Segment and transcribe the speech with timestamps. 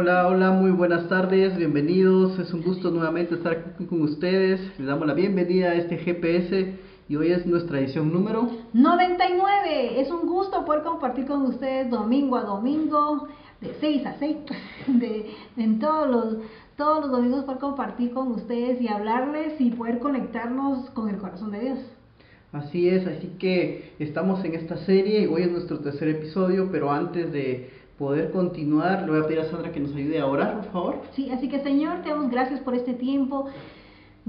[0.00, 2.38] Hola, hola, muy buenas tardes, bienvenidos.
[2.38, 4.60] Es un gusto nuevamente estar aquí con ustedes.
[4.78, 6.76] Les damos la bienvenida a este GPS
[7.08, 10.00] y hoy es nuestra edición número 99.
[10.00, 13.26] Es un gusto poder compartir con ustedes domingo a domingo,
[13.60, 14.36] de 6 a 6,
[14.86, 16.36] de, en todos los,
[16.76, 21.50] todos los domingos poder compartir con ustedes y hablarles y poder conectarnos con el corazón
[21.50, 21.78] de Dios.
[22.52, 27.32] Así es, así que estamos en esta serie, hoy es nuestro tercer episodio, pero antes
[27.32, 30.72] de poder continuar, le voy a pedir a Sandra que nos ayude a orar, por
[30.72, 31.02] favor.
[31.14, 33.46] Sí, así que Señor, te damos gracias por este tiempo.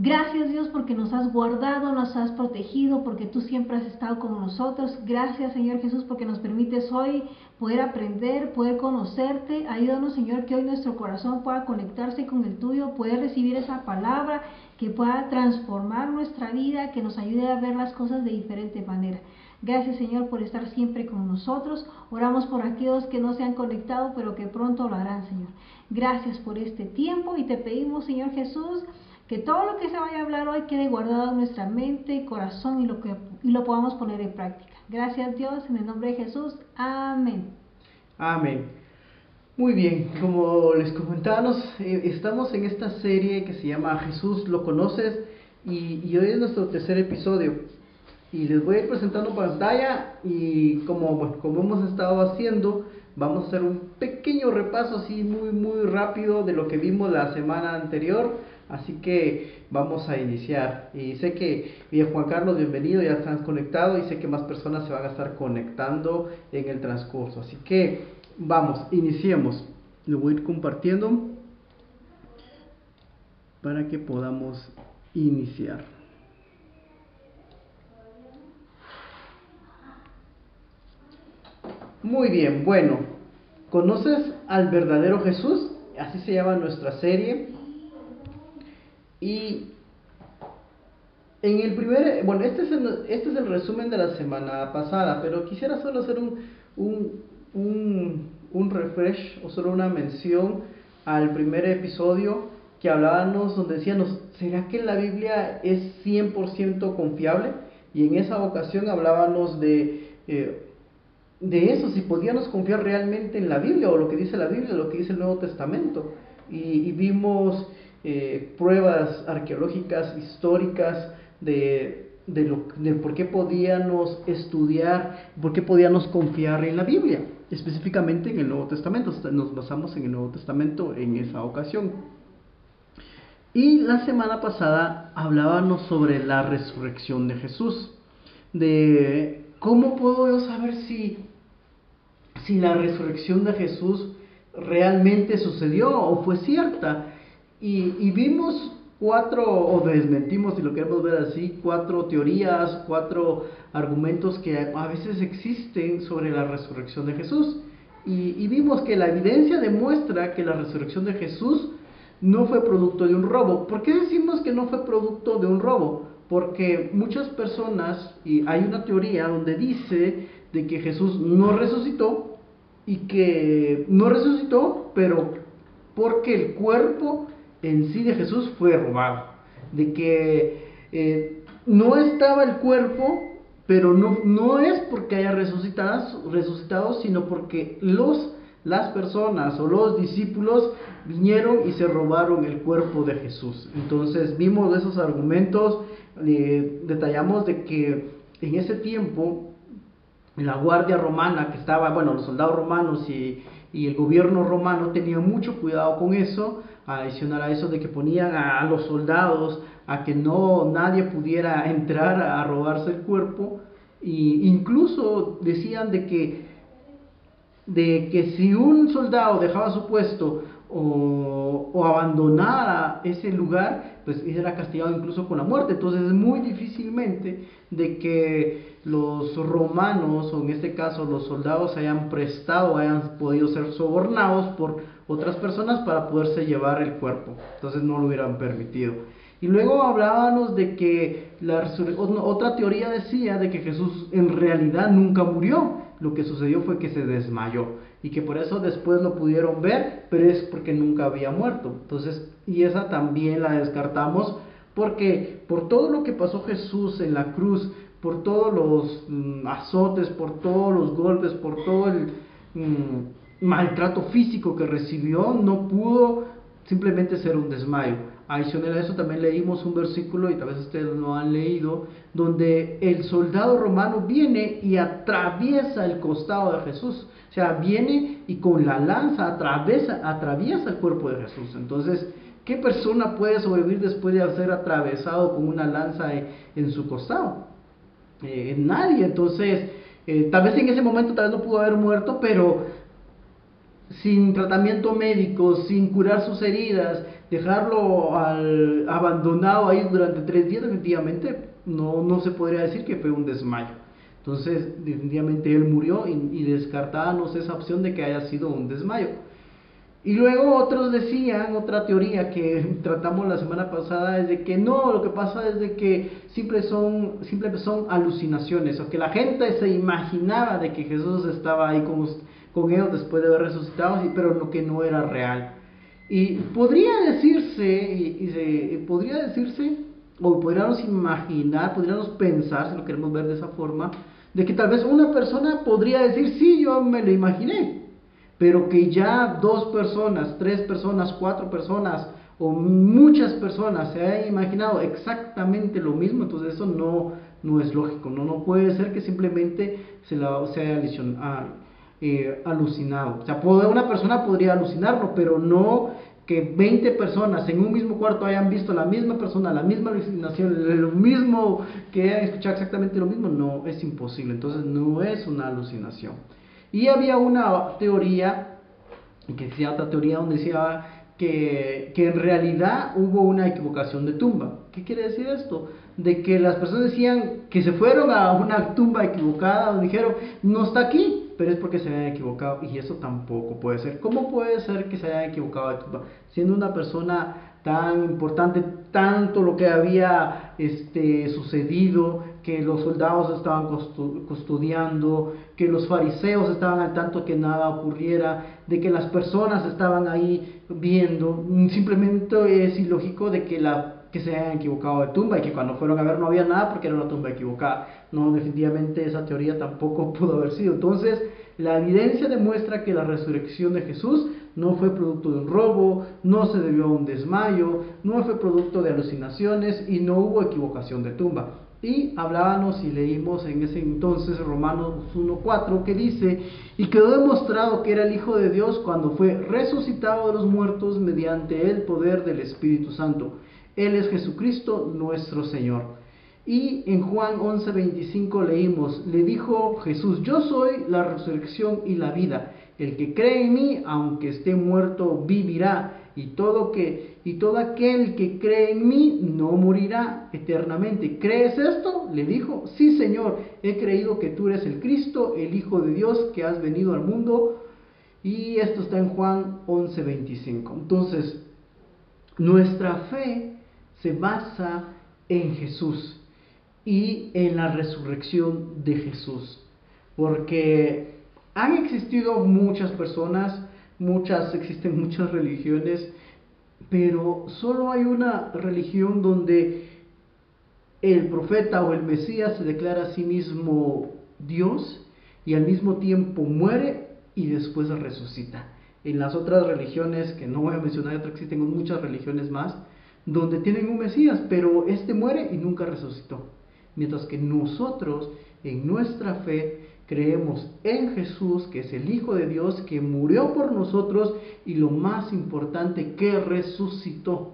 [0.02, 4.32] Gracias Dios porque nos has guardado, nos has protegido, porque tú siempre has estado con
[4.40, 4.98] nosotros.
[5.05, 7.24] Gracias Señor Jesús porque nos permites hoy
[7.60, 9.68] poder aprender, poder conocerte.
[9.68, 14.44] Ayúdanos Señor que hoy nuestro corazón pueda conectarse con el tuyo, poder recibir esa palabra
[14.77, 19.20] que pueda transformar nuestra vida, que nos ayude a ver las cosas de diferente manera.
[19.62, 21.85] Gracias Señor por estar siempre con nosotros.
[22.12, 25.49] Oramos por aquellos que no se han conectado, pero que pronto lo harán, Señor.
[25.90, 28.84] Gracias por este tiempo y te pedimos, Señor Jesús,
[29.27, 32.26] que todo lo que se vaya a hablar hoy quede guardado en nuestra mente y
[32.26, 34.74] corazón y lo, que, y lo podamos poner en práctica.
[34.87, 36.55] Gracias Dios, en el nombre de Jesús.
[36.76, 37.49] Amén.
[38.18, 38.71] Amén.
[39.57, 44.63] Muy bien, como les comentábamos, eh, estamos en esta serie que se llama Jesús lo
[44.63, 45.20] conoces
[45.65, 47.79] y hoy es nuestro tercer episodio
[48.32, 53.48] y les voy a ir presentando pantalla y como, como hemos estado haciendo, vamos a
[53.48, 58.38] hacer un pequeño repaso así muy muy rápido de lo que vimos la semana anterior,
[58.70, 60.91] así que vamos a iniciar.
[60.94, 64.86] Y sé que, bien Juan Carlos, bienvenido, ya estás conectado y sé que más personas
[64.86, 68.02] se van a estar conectando en el transcurso, así que
[68.38, 69.68] vamos, iniciemos.
[70.06, 71.30] Lo voy a ir compartiendo
[73.62, 74.72] para que podamos
[75.14, 75.99] iniciar.
[82.09, 83.02] Muy bien, bueno,
[83.69, 85.74] ¿conoces al verdadero Jesús?
[85.96, 87.50] Así se llama nuestra serie.
[89.20, 89.68] Y
[91.44, 95.22] en el primer, bueno, este es el, este es el resumen de la semana pasada,
[95.22, 96.40] pero quisiera solo hacer un,
[96.78, 97.22] un,
[97.53, 100.62] un, un refresh o solo una mención
[101.06, 102.46] al primer episodio
[102.81, 107.52] que hablábamos, donde decíamos, ¿será que la Biblia es 100% confiable?
[107.94, 110.09] Y en esa ocasión hablábamos de...
[110.28, 110.69] Eh,
[111.40, 114.74] de eso, si podíamos confiar realmente en la Biblia o lo que dice la Biblia,
[114.74, 116.14] lo que dice el Nuevo Testamento.
[116.50, 117.68] Y, vimos
[118.04, 126.66] eh, pruebas arqueológicas, históricas de, de, de por qué podíamos estudiar, por qué podíamos confiar
[126.66, 129.14] en la Biblia, específicamente en el Nuevo Testamento.
[129.32, 131.92] Nos basamos en el Nuevo Testamento en esa ocasión.
[133.54, 137.92] Y la semana pasada hablábamos sobre la resurrección de Jesús,
[138.54, 141.28] de cómo puedo yo saber si
[142.46, 144.14] si la resurrección de Jesús
[144.54, 147.14] realmente sucedió o fue cierta.
[147.62, 154.58] Y, vimos cuatro, o desmentimos si lo queremos ver así, cuatro teorías, cuatro argumentos que
[154.58, 157.60] a veces existen sobre la resurrección de Jesús.
[158.06, 161.72] Y, y, vimos que la evidencia demuestra que la resurrección de Jesús
[162.22, 163.68] no fue producto de un robo.
[163.68, 166.08] ¿Por qué decimos que no fue producto de un robo?
[166.30, 172.28] Porque muchas personas, y hay una teoría donde dice de que Jesús no resucitó
[172.90, 175.36] y que no resucitó, pero
[175.94, 177.28] porque el cuerpo
[177.62, 179.26] en sí de Jesús fue robado,
[179.72, 183.30] de que eh, no estaba el cuerpo,
[183.68, 188.34] pero no, no es porque haya resucitado, resucitado, sino porque los,
[188.64, 190.72] las personas o los discípulos
[191.06, 193.70] vinieron y se robaron el cuerpo de Jesús.
[193.76, 195.86] Entonces vimos esos argumentos,
[196.26, 198.10] eh, detallamos de que
[198.42, 199.49] en ese tiempo
[200.40, 205.62] la guardia romana que estaba, bueno, los soldados romanos y, el gobierno romano tenían mucho
[205.62, 210.72] cuidado con eso, adicional a eso de que ponían a, los soldados a que no
[210.74, 213.59] nadie pudiera entrar a, robarse el cuerpo,
[214.02, 216.47] e incluso decían de que,
[217.68, 224.56] de que si un soldado dejaba su puesto o, o abandonara ese lugar, pues era
[224.56, 225.73] castigado incluso con la muerte.
[225.73, 232.76] Entonces, muy difícilmente de que los romanos, o en este caso los soldados, hayan prestado,
[232.78, 234.78] hayan podido ser sobornados por
[235.08, 237.34] otras personas para poderse llevar el cuerpo.
[237.56, 238.94] Entonces, no lo hubieran permitido.
[239.41, 241.72] Y luego hablábamos de que la
[242.23, 245.84] otra teoría decía de que Jesús en realidad nunca murió.
[245.99, 250.05] Lo que sucedió fue que se desmayó y que por eso después lo pudieron ver,
[250.09, 251.75] pero es porque nunca había muerto.
[251.81, 254.37] Entonces, y esa también la descartamos
[254.73, 260.07] porque por todo lo que pasó Jesús en la cruz, por todos los mm, azotes,
[260.09, 262.13] por todos los golpes, por todo el,
[262.53, 266.25] mm, maltrato físico que recibió no pudo
[266.65, 267.95] simplemente ser un desmayo.
[268.29, 272.77] Adicional a eso también leímos un versículo, y tal vez ustedes no han leído, donde
[272.79, 277.07] el soldado romano viene y atraviesa el costado de Jesús.
[277.27, 281.55] O sea, viene y con la lanza atraviesa, atraviesa el cuerpo de Jesús.
[281.55, 282.07] Entonces,
[282.45, 287.47] ¿qué persona puede sobrevivir después de ser atravesado con una lanza en, su costado?
[288.21, 289.05] Eh, nadie.
[289.05, 289.71] Entonces,
[290.05, 292.65] eh, tal vez en ese momento tal vez no pudo haber muerto, pero
[294.01, 298.15] sin tratamiento médico, sin curar sus heridas, dejarlo
[298.88, 303.75] abandonado ahí durante tres días, definitivamente no, no se podría decir que fue un desmayo.
[304.19, 309.07] Entonces, definitivamente él murió y, y descartábamos esa opción de que haya sido un desmayo.
[310.03, 314.94] Y luego otros decían, otra teoría que tratamos la semana pasada, es de que no,
[314.94, 319.59] lo que pasa es de que siempre son, siempre son alucinaciones, o que la gente
[319.59, 322.07] se imaginaba de que Jesús estaba ahí con,
[322.53, 325.53] con ellos después de haber resucitado, pero lo que no era real.
[326.09, 329.77] Y podría decirse, y, podría decirse,
[330.21, 333.91] o podríamos imaginar, podríamos pensar, si lo queremos ver de esa forma,
[334.33, 337.83] de que tal vez una persona podría decir, sí, yo me lo imaginé,
[338.37, 342.07] pero que ya dos personas, tres personas, cuatro personas
[342.39, 347.13] o muchas personas se hayan imaginado exactamente lo mismo, entonces eso no,
[347.43, 350.81] no es lógico, no, no puede ser que simplemente se, la, se haya
[351.19, 351.47] ah,
[352.01, 353.19] eh, alucinado.
[353.21, 355.89] O sea, una persona podría alucinarlo, pero no
[356.29, 360.79] que 20 personas en un mismo cuarto hayan visto la misma persona, la misma alucinación,
[360.79, 364.35] lo mismo, que hayan escuchado exactamente lo mismo, no, es imposible.
[364.35, 366.13] Entonces no es una alucinación.
[366.71, 368.59] Y había una teoría,
[369.35, 370.85] que decía otra teoría donde decía
[371.17, 374.59] que, que en realidad hubo una equivocación de tumba.
[374.71, 375.69] ¿Qué quiere decir esto?
[375.97, 380.13] De que las personas decían que se fueron a una tumba equivocada, o dijeron,
[380.43, 384.01] no está aquí, pero es porque se habían equivocado y eso tampoco puede ser.
[384.01, 389.68] ¿Cómo puede ser que se hayan equivocado Siendo una persona tan importante, tanto lo que
[389.68, 393.68] había este, sucedido, que los soldados estaban
[394.27, 400.09] custodiando, que los fariseos estaban al tanto que nada ocurriera, de que las personas estaban
[400.09, 405.41] ahí viendo, simplemente es ilógico de que la que se hayan equivocado de tumba y
[405.41, 408.06] que cuando fueron a ver no había nada porque era una tumba equivocada.
[408.11, 410.73] No, definitivamente esa teoría tampoco pudo haber sido.
[410.73, 411.21] Entonces,
[411.57, 416.47] la evidencia demuestra que la resurrección de Jesús no fue producto de un robo, no
[416.47, 421.11] se debió a un desmayo, no fue producto de alucinaciones y no hubo equivocación de
[421.11, 421.50] tumba.
[421.81, 426.41] Y hablábamos y leímos en ese entonces Romanos 1.4 que dice,
[426.75, 431.00] y quedó demostrado que era el Hijo de Dios cuando fue resucitado de los muertos
[431.00, 433.35] mediante el poder del Espíritu Santo
[433.79, 435.97] él es Jesucristo nuestro Señor.
[436.45, 442.53] Y en Juan 11:25 leímos, le dijo Jesús, yo soy la resurrección y la vida.
[442.77, 445.95] El que cree en mí, aunque esté muerto, vivirá.
[446.15, 451.17] Y todo, aquel que cree en mí no morirá eternamente.
[451.17, 452.09] ¿Crees esto?
[452.13, 456.31] Le dijo, sí Señor, he creído que tú eres el Cristo, el Hijo de Dios,
[456.33, 457.63] que has venido al mundo.
[458.23, 460.73] Y esto está en Juan 11:25.
[460.73, 461.45] Entonces,
[462.37, 463.58] nuestra fe
[464.01, 464.93] se basa
[465.27, 466.19] en Jesús
[466.85, 469.61] y en la resurrección de Jesús.
[470.15, 471.15] Porque
[471.53, 473.65] han existido muchas personas,
[473.99, 476.11] muchas, existen muchas religiones,
[476.89, 479.89] pero solo hay una religión donde
[481.01, 485.06] el profeta o el Mesías se declara a sí mismo Dios
[485.45, 488.68] y al mismo tiempo muere y después resucita.
[489.03, 492.75] En las otras religiones, que no voy a mencionar, existen muchas religiones más,
[493.26, 496.47] donde tienen un Mesías, pero este muere y nunca resucitó.
[496.95, 498.30] Mientras que nosotros,
[498.64, 503.71] en nuestra fe, creemos en Jesús, que es el Hijo de Dios, que murió por
[503.71, 504.33] nosotros
[504.66, 507.54] y lo más importante, que resucitó.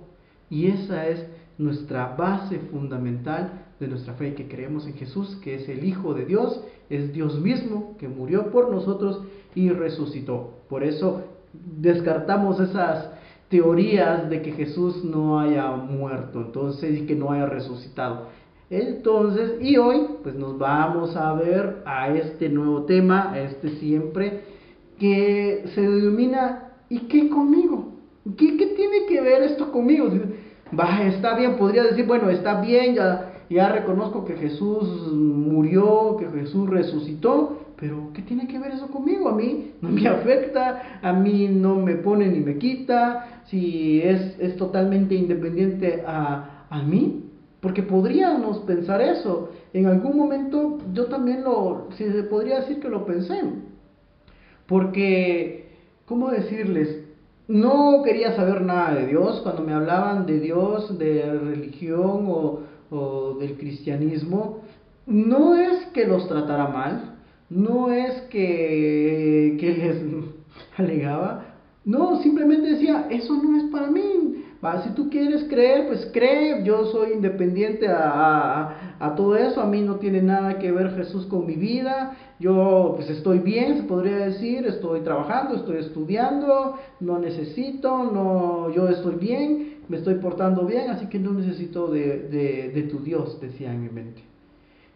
[0.50, 1.26] Y esa es
[1.58, 6.26] nuestra base fundamental de nuestra fe, que creemos en Jesús, que es el Hijo de
[6.26, 9.22] Dios, es Dios mismo, que murió por nosotros
[9.54, 10.54] y resucitó.
[10.70, 13.10] Por eso descartamos esas
[13.50, 18.28] teorías de que Jesús no haya muerto, entonces, y que no haya resucitado.
[18.70, 24.42] Entonces, y hoy, pues nos vamos a ver a este nuevo tema, a este siempre,
[24.98, 27.94] que se denomina ¿y qué conmigo?
[28.38, 30.10] ¿Qué, qué tiene que ver esto conmigo?
[30.78, 36.26] Va, está bien, podría decir, bueno, está bien, ya, ya reconozco que Jesús murió, que
[36.40, 39.30] Jesús resucitó, pero ¿qué tiene que ver eso conmigo?
[39.30, 44.40] A mí no me afecta, a mí no me pone ni me quita, si es,
[44.40, 47.24] es totalmente independiente a, a mí.
[47.60, 49.50] Porque podríamos pensar eso.
[49.74, 53.42] En algún momento yo también lo, si se podría decir que lo pensé.
[54.68, 55.66] Porque
[56.06, 57.04] ¿cómo decirles?
[57.48, 59.42] No quería saber nada de Dios.
[59.42, 64.62] Cuando me hablaban de Dios, de religión o, o del cristianismo,
[65.06, 67.16] no es que los tratara mal,
[67.50, 70.04] no es que, que les
[70.78, 71.45] alegaba,
[71.86, 74.44] no, simplemente decía, eso no es para mí.
[74.84, 79.82] Si tú quieres creer, pues cree, yo soy independiente a, a, todo eso, a mí
[79.82, 84.18] no tiene nada que ver Jesús con mi vida, yo pues estoy bien, se podría
[84.18, 90.90] decir, estoy trabajando, estoy estudiando, no necesito, no, yo estoy bien, me estoy portando bien,
[90.90, 94.24] así que no necesito de, de, de tu Dios, decía en mi mente.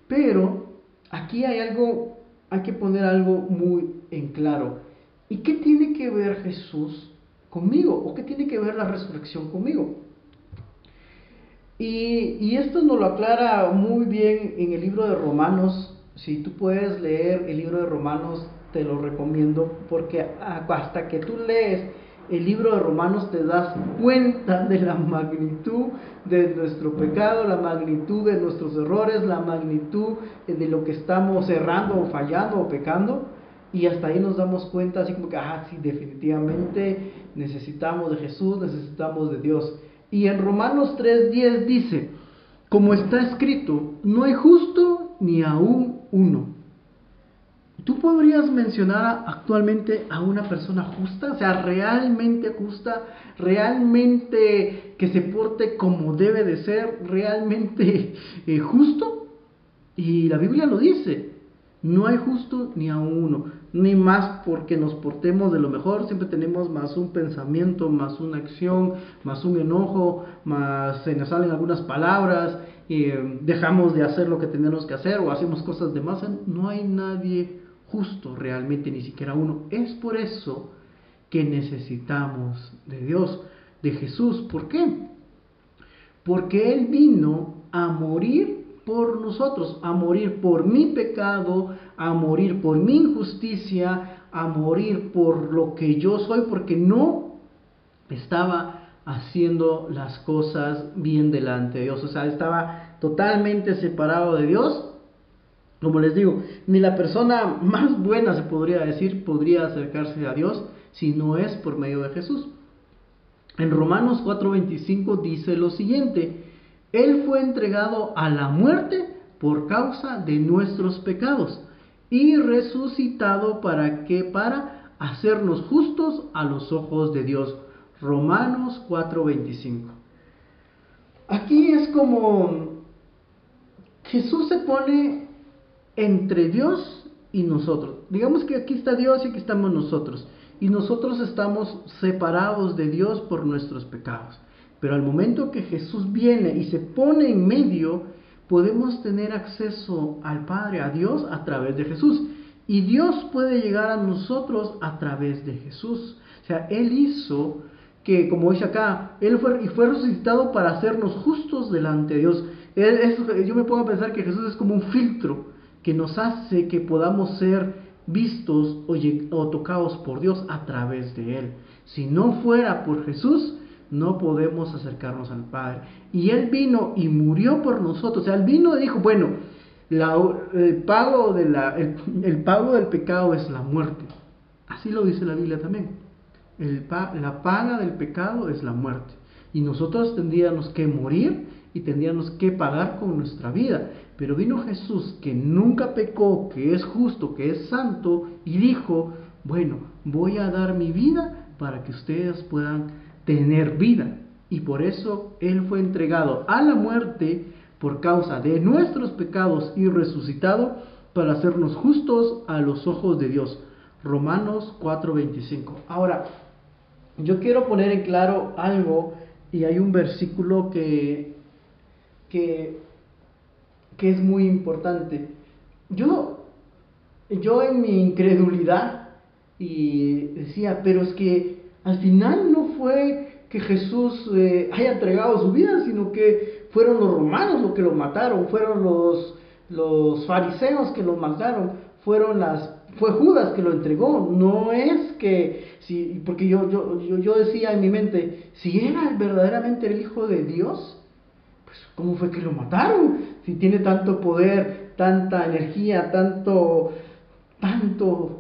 [0.08, 0.66] Pero
[1.12, 2.18] aquí hay algo,
[2.50, 4.89] hay que poner algo muy en claro.
[5.30, 7.12] ¿Y qué tiene que ver Jesús
[7.50, 7.96] conmigo?
[7.96, 9.96] ¿O qué tiene que ver la resurrección conmigo?
[11.78, 15.96] Y, esto nos lo aclara muy bien en el libro de Romanos.
[16.16, 21.38] Si tú puedes leer el libro de Romanos, te lo recomiendo, porque hasta que tú
[21.48, 21.90] lees
[22.30, 25.88] el libro de Romanos te das cuenta de la magnitud
[26.26, 30.18] de nuestro pecado, la magnitud de nuestros errores, la magnitud
[30.48, 33.39] de lo que estamos errando o fallando o pecando.
[33.72, 38.60] Y hasta ahí nos damos cuenta, así como que, ah, sí, definitivamente necesitamos de Jesús,
[38.60, 39.80] necesitamos de Dios.
[40.12, 42.10] Y en Romanos 3:10 dice,
[42.68, 46.60] como está escrito, no hay justo ni aún uno.
[47.84, 51.32] ¿Tú podrías mencionar actualmente a una persona justa?
[51.32, 53.04] O sea, realmente justa,
[53.38, 58.14] realmente que se porte como debe de ser, realmente
[58.46, 59.28] eh, justo.
[59.96, 61.32] Y la Biblia lo dice,
[61.82, 66.28] no hay justo ni a uno ni más porque nos portemos de lo mejor, siempre
[66.28, 71.82] tenemos más un pensamiento, más una acción, más un enojo, más se nos salen algunas
[71.82, 72.58] palabras,
[72.88, 76.24] y eh, dejamos de hacer lo que tenemos que hacer o hacemos cosas de más,
[76.48, 79.66] no hay nadie justo realmente, ni siquiera uno.
[79.70, 80.72] Es por eso
[81.30, 83.42] que necesitamos de Dios,
[83.84, 84.42] de Jesús.
[84.52, 85.08] ¿Por qué?
[86.24, 92.78] Porque Él vino a morir por nosotros, a morir por mi pecado, a morir por
[92.78, 97.36] mi injusticia, a morir por lo que yo soy, porque no
[98.10, 102.02] estaba haciendo las cosas bien delante de Dios.
[102.02, 104.86] O sea, estaba totalmente separado de Dios.
[105.82, 110.64] Como les digo, ni la persona más buena, se podría decir, podría acercarse a Dios
[110.94, 112.48] si no es por medio de Jesús.
[113.58, 116.46] En Romanos 4:25 dice lo siguiente,
[116.94, 121.62] él fue entregado a la muerte por causa de nuestros pecados
[122.10, 127.56] y resucitado para que para hacernos justos a los ojos de Dios.
[128.02, 129.92] Romanos 4:25.
[131.28, 132.84] Aquí es como
[134.06, 135.28] Jesús se pone
[135.96, 137.98] entre Dios y nosotros.
[138.10, 140.28] Digamos que aquí está Dios y aquí estamos nosotros.
[140.60, 144.40] Y nosotros estamos separados de Dios por nuestros pecados.
[144.80, 148.04] Pero al momento que Jesús viene y se pone en medio,
[148.50, 152.24] podemos tener acceso al Padre, a Dios, a través de Jesús.
[152.68, 156.18] Y Dios puede llegar a nosotros a través de Jesús.
[156.44, 157.60] O sea, Él hizo
[158.04, 162.44] que, como dice acá, Él fue, fue resucitado para hacernos justos delante de Dios.
[163.46, 165.46] yo me pongo a pensar que Jesús es como un filtro
[165.84, 168.80] que nos hace que podamos ser vistos
[169.30, 171.52] o tocados por Dios a través de Él.
[171.86, 173.56] Si no fuera por Jesús,
[173.92, 175.82] no podemos acercarnos al Padre.
[176.12, 178.24] Y Él vino y murió por nosotros.
[178.24, 179.30] O sea, Él vino y dijo, bueno,
[179.90, 184.06] el, pago de la, el, pago del pecado es la muerte.
[184.68, 185.90] Así lo dice la Biblia también.
[186.60, 189.14] El, la paga del pecado es la muerte.
[189.54, 193.90] Y nosotros tendríamos que morir y tendríamos que pagar con nuestra vida.
[194.18, 199.78] Pero vino Jesús que nunca pecó, que es justo, que es santo, y dijo, bueno,
[200.04, 202.92] voy a dar mi vida para que ustedes puedan
[203.30, 204.18] tener vida.
[204.50, 207.46] Y por eso Él fue entregado a la muerte
[207.78, 210.78] por causa de nuestros pecados y resucitado
[211.14, 213.60] para hacernos justos a los ojos de Dios.
[214.04, 215.76] Romanos 4:25.
[215.88, 216.26] Ahora,
[217.20, 219.14] yo quiero poner en claro algo
[219.52, 221.36] y hay un versículo que,
[222.30, 222.80] que,
[223.96, 225.28] que es muy importante.
[225.90, 226.46] Yo,
[227.30, 229.10] yo en mi incredulidad
[229.60, 235.52] y decía, pero es que al final no fue que Jesús eh, haya entregado su
[235.52, 239.36] vida, sino que fueron los romanos los que lo mataron, fueron los,
[239.70, 241.72] los fariseos que lo mataron,
[242.04, 247.18] fueron las fue Judas que lo entregó, no es que, si, porque yo, yo, yo,
[247.18, 250.98] yo decía en mi mente, si era verdaderamente el Hijo de Dios,
[251.66, 253.20] pues ¿cómo fue que lo mataron?
[253.46, 256.92] Si tiene tanto poder, tanta energía, tanto,
[257.62, 258.40] tanto,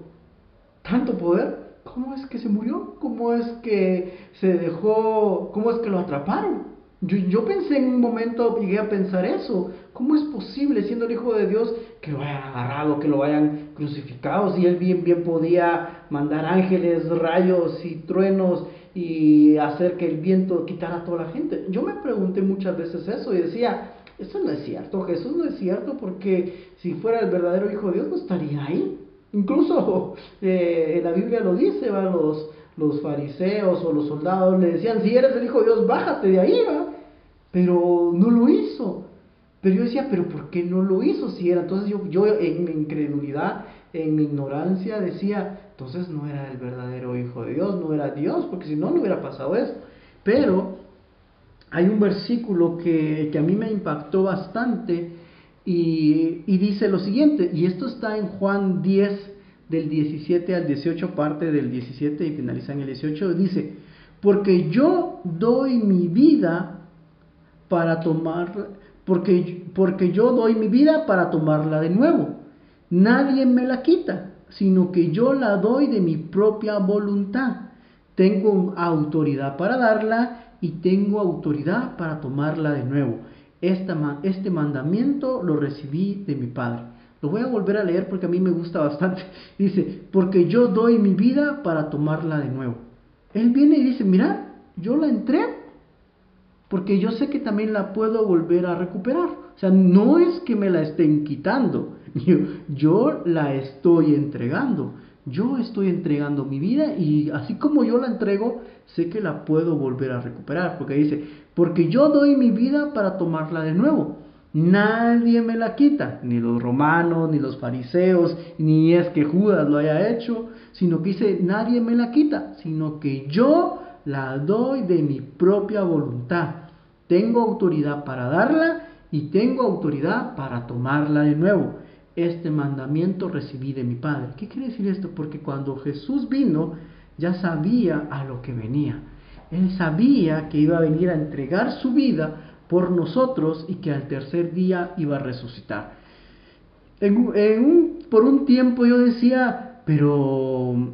[0.81, 1.58] tanto poder,
[1.93, 2.95] ¿cómo es que se murió?
[2.99, 6.79] ¿Cómo es que se dejó, cómo es que lo atraparon?
[7.01, 9.71] Yo, yo, pensé en un momento, llegué a pensar eso.
[9.93, 13.69] ¿Cómo es posible, siendo el Hijo de Dios, que lo hayan agarrado, que lo hayan
[13.73, 14.53] crucificado?
[14.55, 20.65] Si él bien, bien podía mandar ángeles, rayos y truenos y hacer que el viento
[20.65, 21.67] quitara a toda la gente.
[21.69, 25.57] Yo me pregunté muchas veces eso y decía, eso no es cierto, Jesús no es
[25.57, 28.97] cierto porque si fuera el verdadero Hijo de Dios no estaría ahí.
[29.33, 34.71] Incluso eh, en la Biblia lo dice, va los los fariseos o los soldados le
[34.73, 36.87] decían, si eres el Hijo de Dios, bájate de ahí, ¿va?
[37.51, 39.03] Pero no lo hizo.
[39.61, 41.61] Pero yo decía, pero ¿por qué no lo hizo si era?
[41.61, 47.17] Entonces yo, yo en mi incredulidad, en mi ignorancia decía, entonces no era el verdadero
[47.17, 49.79] Hijo de Dios, no era Dios, porque si no, no hubiera pasado esto.
[50.23, 50.77] Pero
[51.71, 55.11] hay un versículo que, que a mí me impactó bastante
[55.65, 59.35] y, dice lo siguiente, y esto está en Juan 10,
[59.69, 63.75] del 17 al 18, parte del 17 y finaliza en el 18, dice,
[64.19, 66.79] porque yo doy mi vida
[67.67, 68.69] para tomar,
[69.05, 72.39] porque, porque yo doy mi vida para tomarla de nuevo.
[72.89, 77.57] Nadie me la quita, sino que yo la doy de mi propia voluntad.
[78.15, 83.19] Tengo autoridad para darla y tengo autoridad para tomarla de nuevo.
[83.61, 86.83] Este mandamiento lo recibí de mi Padre.
[87.21, 89.21] Lo voy a volver a leer porque a mí me gusta bastante.
[89.57, 92.75] Dice, porque yo doy mi vida para tomarla de nuevo.
[93.33, 95.59] Él viene y dice, mira, yo la entré
[96.69, 99.27] porque yo sé que también la puedo volver a recuperar.
[99.27, 102.37] O sea, no es que me la estén quitando, yo,
[102.69, 104.93] yo la estoy entregando.
[105.25, 108.61] Yo estoy entregando mi vida y así como yo la entrego,
[108.95, 110.77] sé que la puedo volver a recuperar.
[110.77, 111.23] Porque dice,
[111.53, 114.17] porque yo doy mi vida para tomarla de nuevo.
[114.51, 119.77] Nadie me la quita, ni los romanos, ni los fariseos, ni es que Judas lo
[119.77, 125.03] haya hecho, sino que dice, nadie me la quita, sino que yo la doy de
[125.03, 126.69] mi propia voluntad.
[127.07, 131.75] Tengo autoridad para darla y tengo autoridad para tomarla de nuevo.
[132.25, 134.33] Este mandamiento recibí de mi Padre.
[134.35, 135.11] ¿Qué quiere decir esto?
[135.15, 136.73] Porque cuando Jesús vino,
[137.17, 138.99] ya sabía a lo que venía.
[139.51, 144.07] Él sabía que iba a venir a entregar su vida por nosotros y que al
[144.07, 145.93] tercer día iba a resucitar.
[148.09, 150.93] por un tiempo yo decía, pero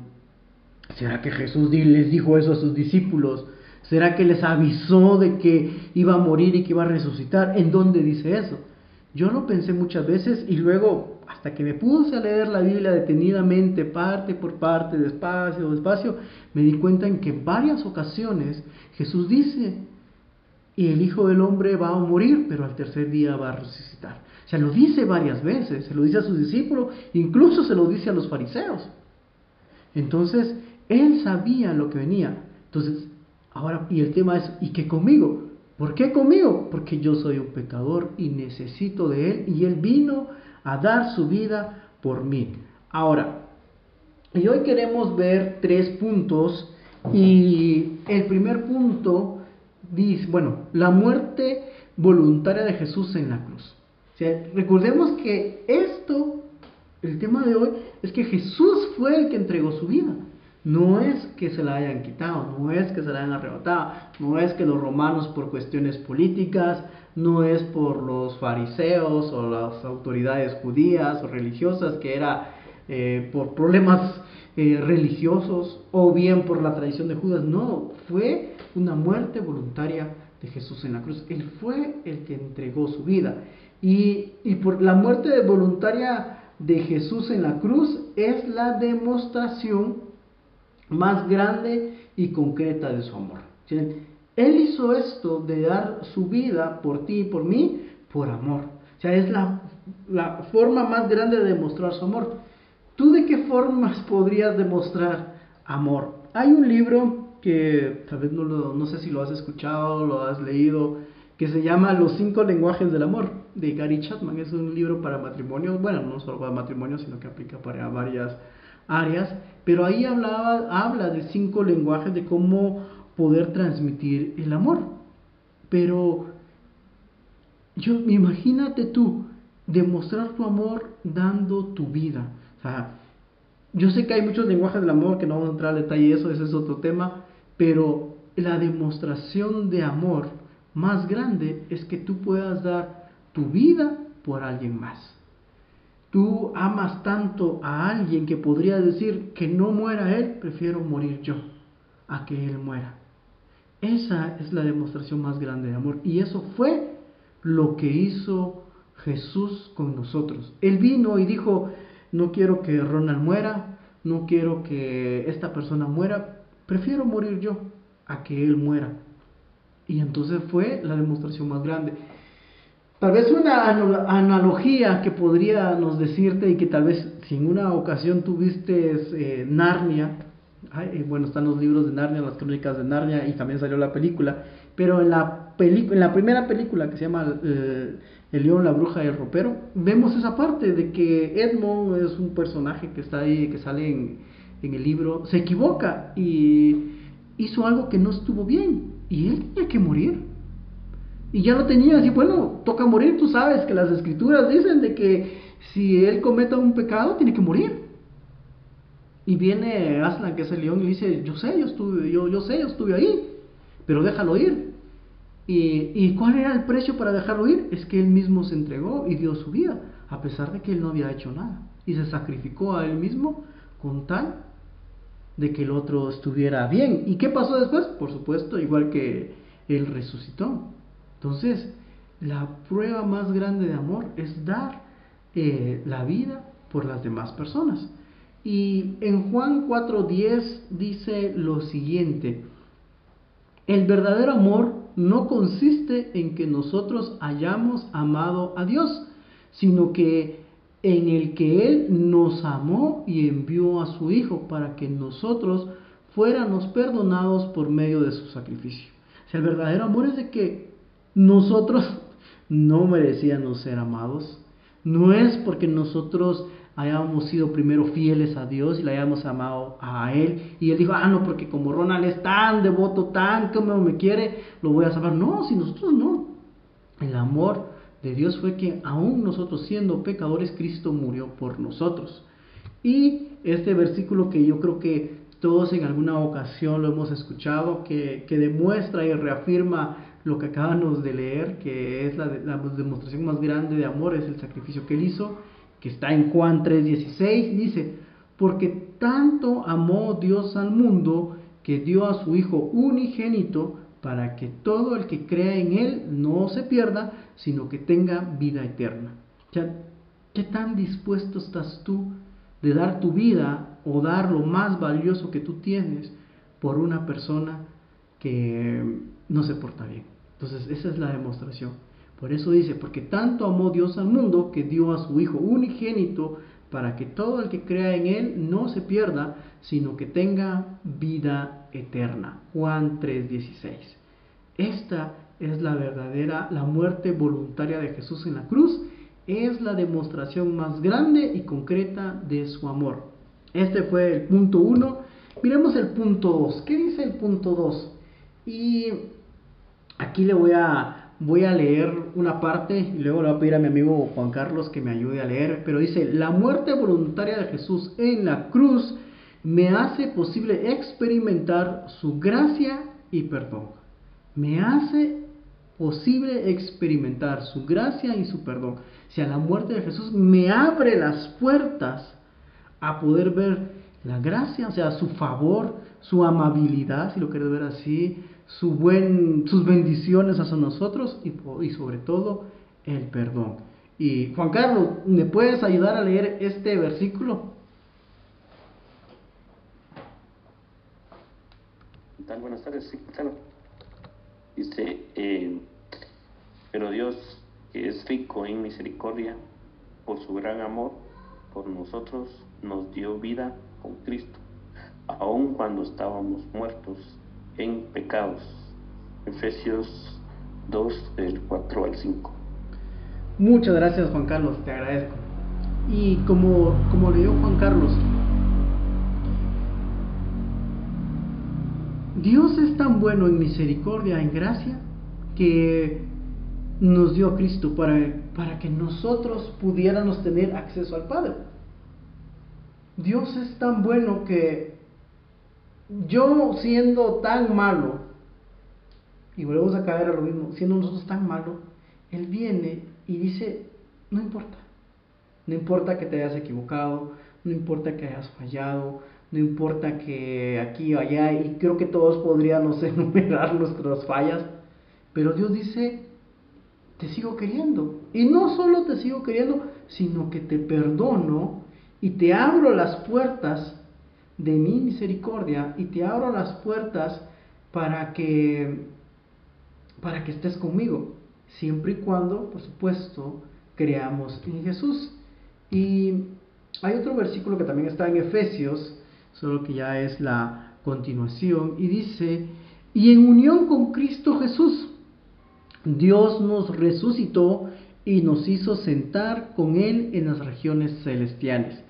[0.95, 3.45] ¿será que Jesús les dijo eso a sus discípulos?
[3.81, 7.57] ¿Será que les avisó de que iba a morir y que iba a resucitar?
[7.57, 8.59] ¿En dónde dice eso?
[9.15, 12.91] Yo lo pensé muchas veces y luego, hasta que me puse a leer la Biblia
[12.91, 16.15] detenidamente, parte por parte, despacio, despacio,
[16.53, 18.63] me di cuenta en que en varias ocasiones
[18.97, 19.77] Jesús dice,
[20.75, 24.21] y el Hijo del Hombre va a morir, pero al tercer día va a resucitar.
[24.45, 27.87] O sea, lo dice varias veces, se lo dice a sus discípulos, incluso se lo
[27.87, 28.87] dice a los fariseos.
[29.95, 30.55] Entonces,
[30.89, 32.43] él sabía lo que venía.
[32.65, 33.07] Entonces,
[33.53, 35.45] ahora, y el tema es, ¿y qué conmigo?
[35.77, 36.69] ¿Por qué conmigo?
[36.69, 40.27] Porque yo soy un pecador y necesito de Él y Él vino
[40.65, 42.55] a dar su vida por mí.
[42.89, 43.43] Ahora,
[44.33, 46.73] y hoy queremos ver tres puntos
[47.13, 49.37] y el primer punto
[49.93, 53.75] dice, bueno, la muerte voluntaria de Jesús en la cruz.
[54.53, 56.43] recordemos que esto,
[57.01, 57.69] el tema de hoy,
[58.01, 60.13] es que Jesús fue el que entregó su vida.
[60.65, 64.39] No es que se la hayan quitado, no es que se la hayan arrebatado, no
[64.39, 66.83] es que los romanos por cuestiones políticas,
[67.15, 72.49] no es por los fariseos o las autoridades judías o religiosas, que era
[72.87, 74.19] eh, por problemas
[74.57, 80.47] eh, religiosos o bien por la tradición de Judas, no, fue una muerte voluntaria de
[80.47, 81.25] Jesús en la cruz.
[81.29, 83.35] Él fue el que entregó su vida.
[83.81, 90.04] Y, y por la muerte voluntaria de Jesús en la cruz es la demostración
[90.97, 93.39] más grande y concreta de su amor.
[93.69, 97.81] Él hizo esto de dar su vida por ti y por mí
[98.11, 98.61] por amor.
[98.97, 99.61] O sea, es la,
[100.51, 102.37] forma más grande de demostrar su amor.
[102.95, 106.15] ¿Tú de qué formas podrías demostrar amor?
[106.33, 110.41] Hay un libro que tal vez no, no sé si lo has escuchado, lo has
[110.41, 110.97] leído,
[111.37, 114.39] que se llama Los cinco lenguajes del amor, de Gary Chapman.
[114.39, 118.35] Es un libro para matrimonios, bueno, no solo para matrimonios, sino que aplica para varias
[118.87, 124.79] áreas, pero ahí hablaba, habla de cinco lenguajes de cómo poder transmitir el amor.
[125.69, 126.27] Pero
[127.75, 129.25] yo, imagínate tú,
[129.67, 132.27] demostrar tu amor dando tu vida.
[132.59, 132.99] O sea,
[133.73, 136.13] yo sé que hay muchos lenguajes del amor que no vamos a entrar al detalle,
[136.13, 137.25] eso, ese es otro tema,
[137.57, 140.27] pero la demostración de amor
[140.73, 145.14] más grande es que tú puedas dar tu vida por alguien más.
[146.15, 151.35] Tú amas tanto a alguien que podría decir que no muera él, prefiero morir yo
[152.07, 152.99] a que él muera.
[153.81, 155.99] Esa es la demostración más grande de amor.
[156.05, 156.95] Y eso fue
[157.41, 158.63] lo que hizo
[159.03, 160.53] Jesús con nosotros.
[160.61, 161.73] Él vino y dijo,
[162.13, 167.57] no quiero que Ronald muera, no quiero que esta persona muera, prefiero morir yo
[168.05, 168.93] a que él muera.
[169.85, 171.91] Y entonces fue la demostración más grande.
[172.99, 178.21] Tal vez una analogía que podríamos decirte y que tal vez si en una ocasión
[178.21, 180.11] tuviste eh, Narnia,
[180.93, 183.91] eh, bueno, están los libros de Narnia, las crónicas de Narnia y también salió la
[183.91, 187.97] película, pero en la, en la primera película que se llama eh,
[188.31, 192.33] El león, la bruja y el ropero, vemos esa parte de que Edmond es un
[192.33, 194.19] personaje que está ahí, que sale en,
[194.63, 196.93] en el libro, se equivoca y
[197.37, 200.34] hizo algo que no estuvo bien y él tenía que morir.
[201.35, 204.95] Y ya lo tenía así, bueno, toca morir, tú sabes que las escrituras dicen de
[204.95, 205.37] que
[205.73, 207.81] si él cometa un pecado, tiene que morir.
[209.25, 212.39] Y viene Aslan, que es el león, y dice, yo sé, yo estuve, yo, yo
[212.39, 213.31] sé, yo estuve ahí,
[213.85, 214.75] pero déjalo ir.
[215.45, 217.67] Y, ¿Y cuál era el precio para dejarlo ir?
[217.69, 220.79] Es que él mismo se entregó y dio su vida, a pesar de que él
[220.79, 221.67] no había hecho nada.
[221.85, 223.43] Y se sacrificó a él mismo
[223.81, 224.35] con tal
[225.35, 227.03] de que el otro estuviera bien.
[227.07, 227.87] ¿Y qué pasó después?
[227.99, 229.33] Por supuesto, igual que
[229.67, 230.71] él resucitó.
[231.15, 231.73] Entonces,
[232.21, 234.81] la prueba más grande de amor es dar
[235.33, 237.89] eh, la vida por las demás personas.
[238.43, 242.45] Y en Juan 4:10 dice lo siguiente,
[243.67, 249.07] el verdadero amor no consiste en que nosotros hayamos amado a Dios,
[249.51, 250.45] sino que
[250.83, 255.67] en el que Él nos amó y envió a su Hijo para que nosotros
[256.13, 258.93] fuéramos perdonados por medio de su sacrificio.
[259.27, 260.64] O sea, el verdadero amor es de que
[261.15, 261.97] nosotros
[262.49, 264.39] no merecíamos ser amados.
[264.83, 270.13] No es porque nosotros hayamos sido primero fieles a Dios y le hayamos amado a
[270.13, 270.57] Él.
[270.59, 274.43] Y Él dijo, ah, no, porque como Ronald es tan devoto, tan como me quiere,
[274.61, 275.13] lo voy a salvar.
[275.13, 276.27] No, si nosotros no.
[276.99, 277.73] El amor
[278.03, 282.23] de Dios fue que aún nosotros siendo pecadores, Cristo murió por nosotros.
[282.83, 288.25] Y este versículo que yo creo que todos en alguna ocasión lo hemos escuchado, que,
[288.29, 293.85] demuestra y reafirma lo que acabamos de leer, que es la, demostración más grande de
[293.85, 295.37] amor, es el sacrificio que él hizo,
[295.79, 297.93] que está en Juan 3:16, dice,
[298.35, 304.95] porque tanto amó Dios al mundo que dio a su Hijo unigénito para que todo
[304.95, 309.13] el que crea en Él no se pierda, sino que tenga vida eterna.
[309.51, 312.13] ¿Qué tan dispuesto estás tú
[312.63, 316.11] de dar tu vida o dar lo más valioso que tú tienes
[316.59, 317.59] por una persona
[318.19, 320.14] que no se porta bien?
[320.45, 321.71] Entonces, esa es la demostración.
[322.19, 326.37] Por eso dice, porque tanto amó Dios al mundo que dio a su Hijo unigénito
[326.69, 331.67] para que todo el que crea en Él no se pierda, sino que tenga vida
[331.71, 332.41] eterna.
[332.53, 333.97] Juan 3:16.
[334.57, 338.79] Esta es la verdadera, la muerte voluntaria de Jesús en la cruz,
[339.27, 343.05] es la demostración más grande y concreta de su amor.
[343.51, 344.99] Este fue el punto 1.
[345.41, 346.61] Miremos el punto 2.
[346.61, 347.91] ¿Qué dice el punto 2?
[348.45, 348.85] Y
[349.97, 353.55] aquí le voy a voy a leer una parte y luego le voy a pedir
[353.55, 357.37] a mi amigo Juan Carlos que me ayude a leer, pero dice, la muerte voluntaria
[357.37, 358.95] de Jesús en la cruz
[359.43, 363.67] me hace posible experimentar su gracia y perdón.
[364.35, 365.23] Me hace
[365.77, 368.77] posible experimentar su gracia y su perdón.
[369.09, 372.13] Si a la muerte de Jesús me abre las puertas
[372.81, 377.63] a poder ver la gracia, o sea, su favor, su amabilidad, si lo quieres ver
[377.63, 382.45] así, su buen, sus bendiciones hacia nosotros y, y sobre todo
[382.85, 383.57] el perdón.
[383.97, 387.55] Y Juan Carlos, ¿me puedes ayudar a leer este versículo?
[392.25, 392.41] tal?
[392.41, 392.99] Buenas tardes, sí.
[394.55, 395.59] Dice, eh,
[396.71, 397.15] pero Dios,
[397.71, 399.35] que es rico en misericordia,
[400.05, 400.91] por su gran amor
[401.53, 402.29] por nosotros,
[402.61, 404.39] nos dio vida con Cristo,
[405.07, 406.97] aun cuando estábamos muertos
[407.57, 408.41] en pecados.
[409.25, 410.21] Efesios
[410.69, 412.31] 2, del 4 al 5.
[413.37, 415.15] Muchas gracias Juan Carlos, te agradezco.
[415.89, 417.91] Y como, como leyó Juan Carlos,
[422.21, 424.79] Dios es tan bueno en misericordia, en gracia,
[425.35, 426.01] que
[426.79, 431.33] nos dio a Cristo para, para que nosotros pudiéramos tener acceso al Padre.
[432.97, 434.74] Dios es tan bueno que
[436.07, 437.99] yo siendo tan malo,
[439.37, 441.57] y volvemos a caer a lo mismo, siendo nosotros tan malos,
[442.11, 443.65] Él viene y dice,
[444.09, 444.57] no importa,
[445.47, 447.11] No importa que te hayas equivocado,
[447.43, 452.23] no importa que hayas fallado, no importa que aquí o allá, y creo que todos
[452.23, 454.43] podríamos enumerar nuestras fallas,
[455.13, 456.05] pero Dios dice,
[456.97, 458.01] te sigo queriendo.
[458.13, 461.61] Y no solo te sigo queriendo, sino que te perdono
[462.01, 463.74] y te abro las puertas
[464.37, 467.21] de mi misericordia y te abro las puertas
[467.71, 468.93] para que
[470.01, 471.15] para que estés conmigo,
[471.57, 473.41] siempre y cuando, por supuesto,
[473.75, 475.11] creamos en Jesús.
[475.71, 476.25] Y
[476.81, 478.97] hay otro versículo que también está en Efesios,
[479.33, 482.45] solo que ya es la continuación, y dice,
[482.93, 484.89] y en unión con Cristo Jesús,
[485.83, 487.69] Dios nos resucitó
[488.05, 491.83] y nos hizo sentar con Él en las regiones celestiales,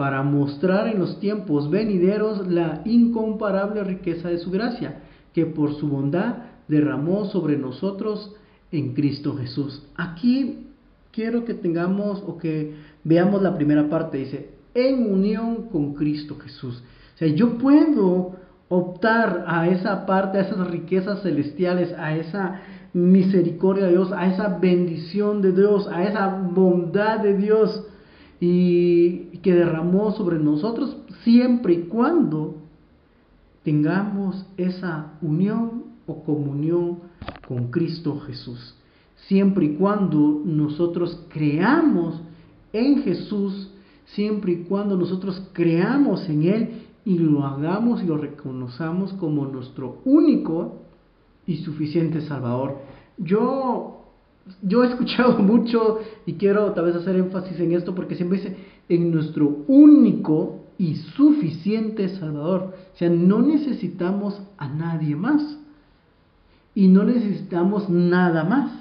[0.00, 5.02] para mostrar en los tiempos venideros la incomparable riqueza de su gracia,
[5.34, 6.36] que por su bondad
[6.68, 8.34] derramó sobre nosotros
[8.72, 9.86] en Cristo Jesús.
[9.96, 10.68] Aquí
[11.12, 16.82] quiero que tengamos o que veamos la primera parte, dice, en unión con Cristo Jesús.
[17.16, 18.36] O sea, yo puedo
[18.70, 22.62] optar a esa parte, a esas riquezas celestiales, a esa
[22.94, 27.84] misericordia de Dios, a esa bendición de Dios, a esa bondad de Dios
[28.40, 32.56] y que derramó sobre nosotros siempre y cuando
[33.64, 36.98] tengamos esa unión o comunión
[37.46, 38.74] con Cristo Jesús.
[39.26, 42.20] Siempre y cuando nosotros creamos
[42.72, 43.70] en Jesús,
[44.06, 46.70] siempre y cuando nosotros creamos en Él
[47.04, 50.80] y lo hagamos y lo reconozcamos como nuestro único
[51.46, 52.78] y suficiente Salvador.
[53.18, 54.04] Yo,
[54.62, 58.56] yo he escuchado mucho y quiero tal vez hacer énfasis en esto porque siempre dice
[58.90, 62.74] en nuestro único y suficiente Salvador.
[62.92, 65.58] O sea, no necesitamos a nadie más
[66.74, 68.72] y no necesitamos nada más.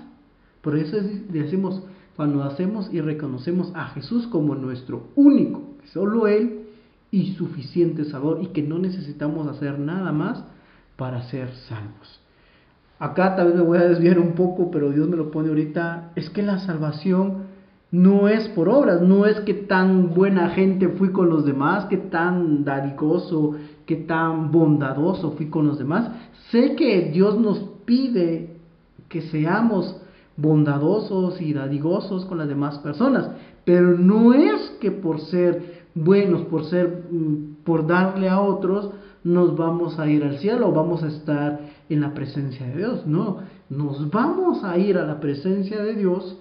[0.62, 0.98] Por eso
[1.30, 1.82] decimos,
[2.16, 5.62] cuando hacemos y reconocemos a Jesús como nuestro único,
[5.94, 6.64] solo Él
[7.12, 10.44] y suficiente Salvador y que no necesitamos hacer nada más
[10.98, 12.20] para ser salvos.
[12.98, 16.12] Acá tal vez me voy a desviar un poco, pero Dios me lo pone ahorita,
[16.16, 17.49] es que la salvación
[17.92, 21.98] no es por obras, no es que tan buena gente fui con los demás, que
[21.98, 26.12] tan dadigoso, que tan bondadoso fui con los demás.
[26.52, 28.58] Sé que Dios nos pide
[29.08, 30.00] que seamos
[30.38, 33.32] bondadosos y dadigosos con las demás personas,
[33.66, 38.92] pero no es que por ser buenos, por ser mm, por darle a otros,
[39.24, 43.06] nos vamos a ir al cielo, vamos a estar en la presencia de Dios.
[43.06, 46.38] No, nos vamos a ir a la presencia de Dios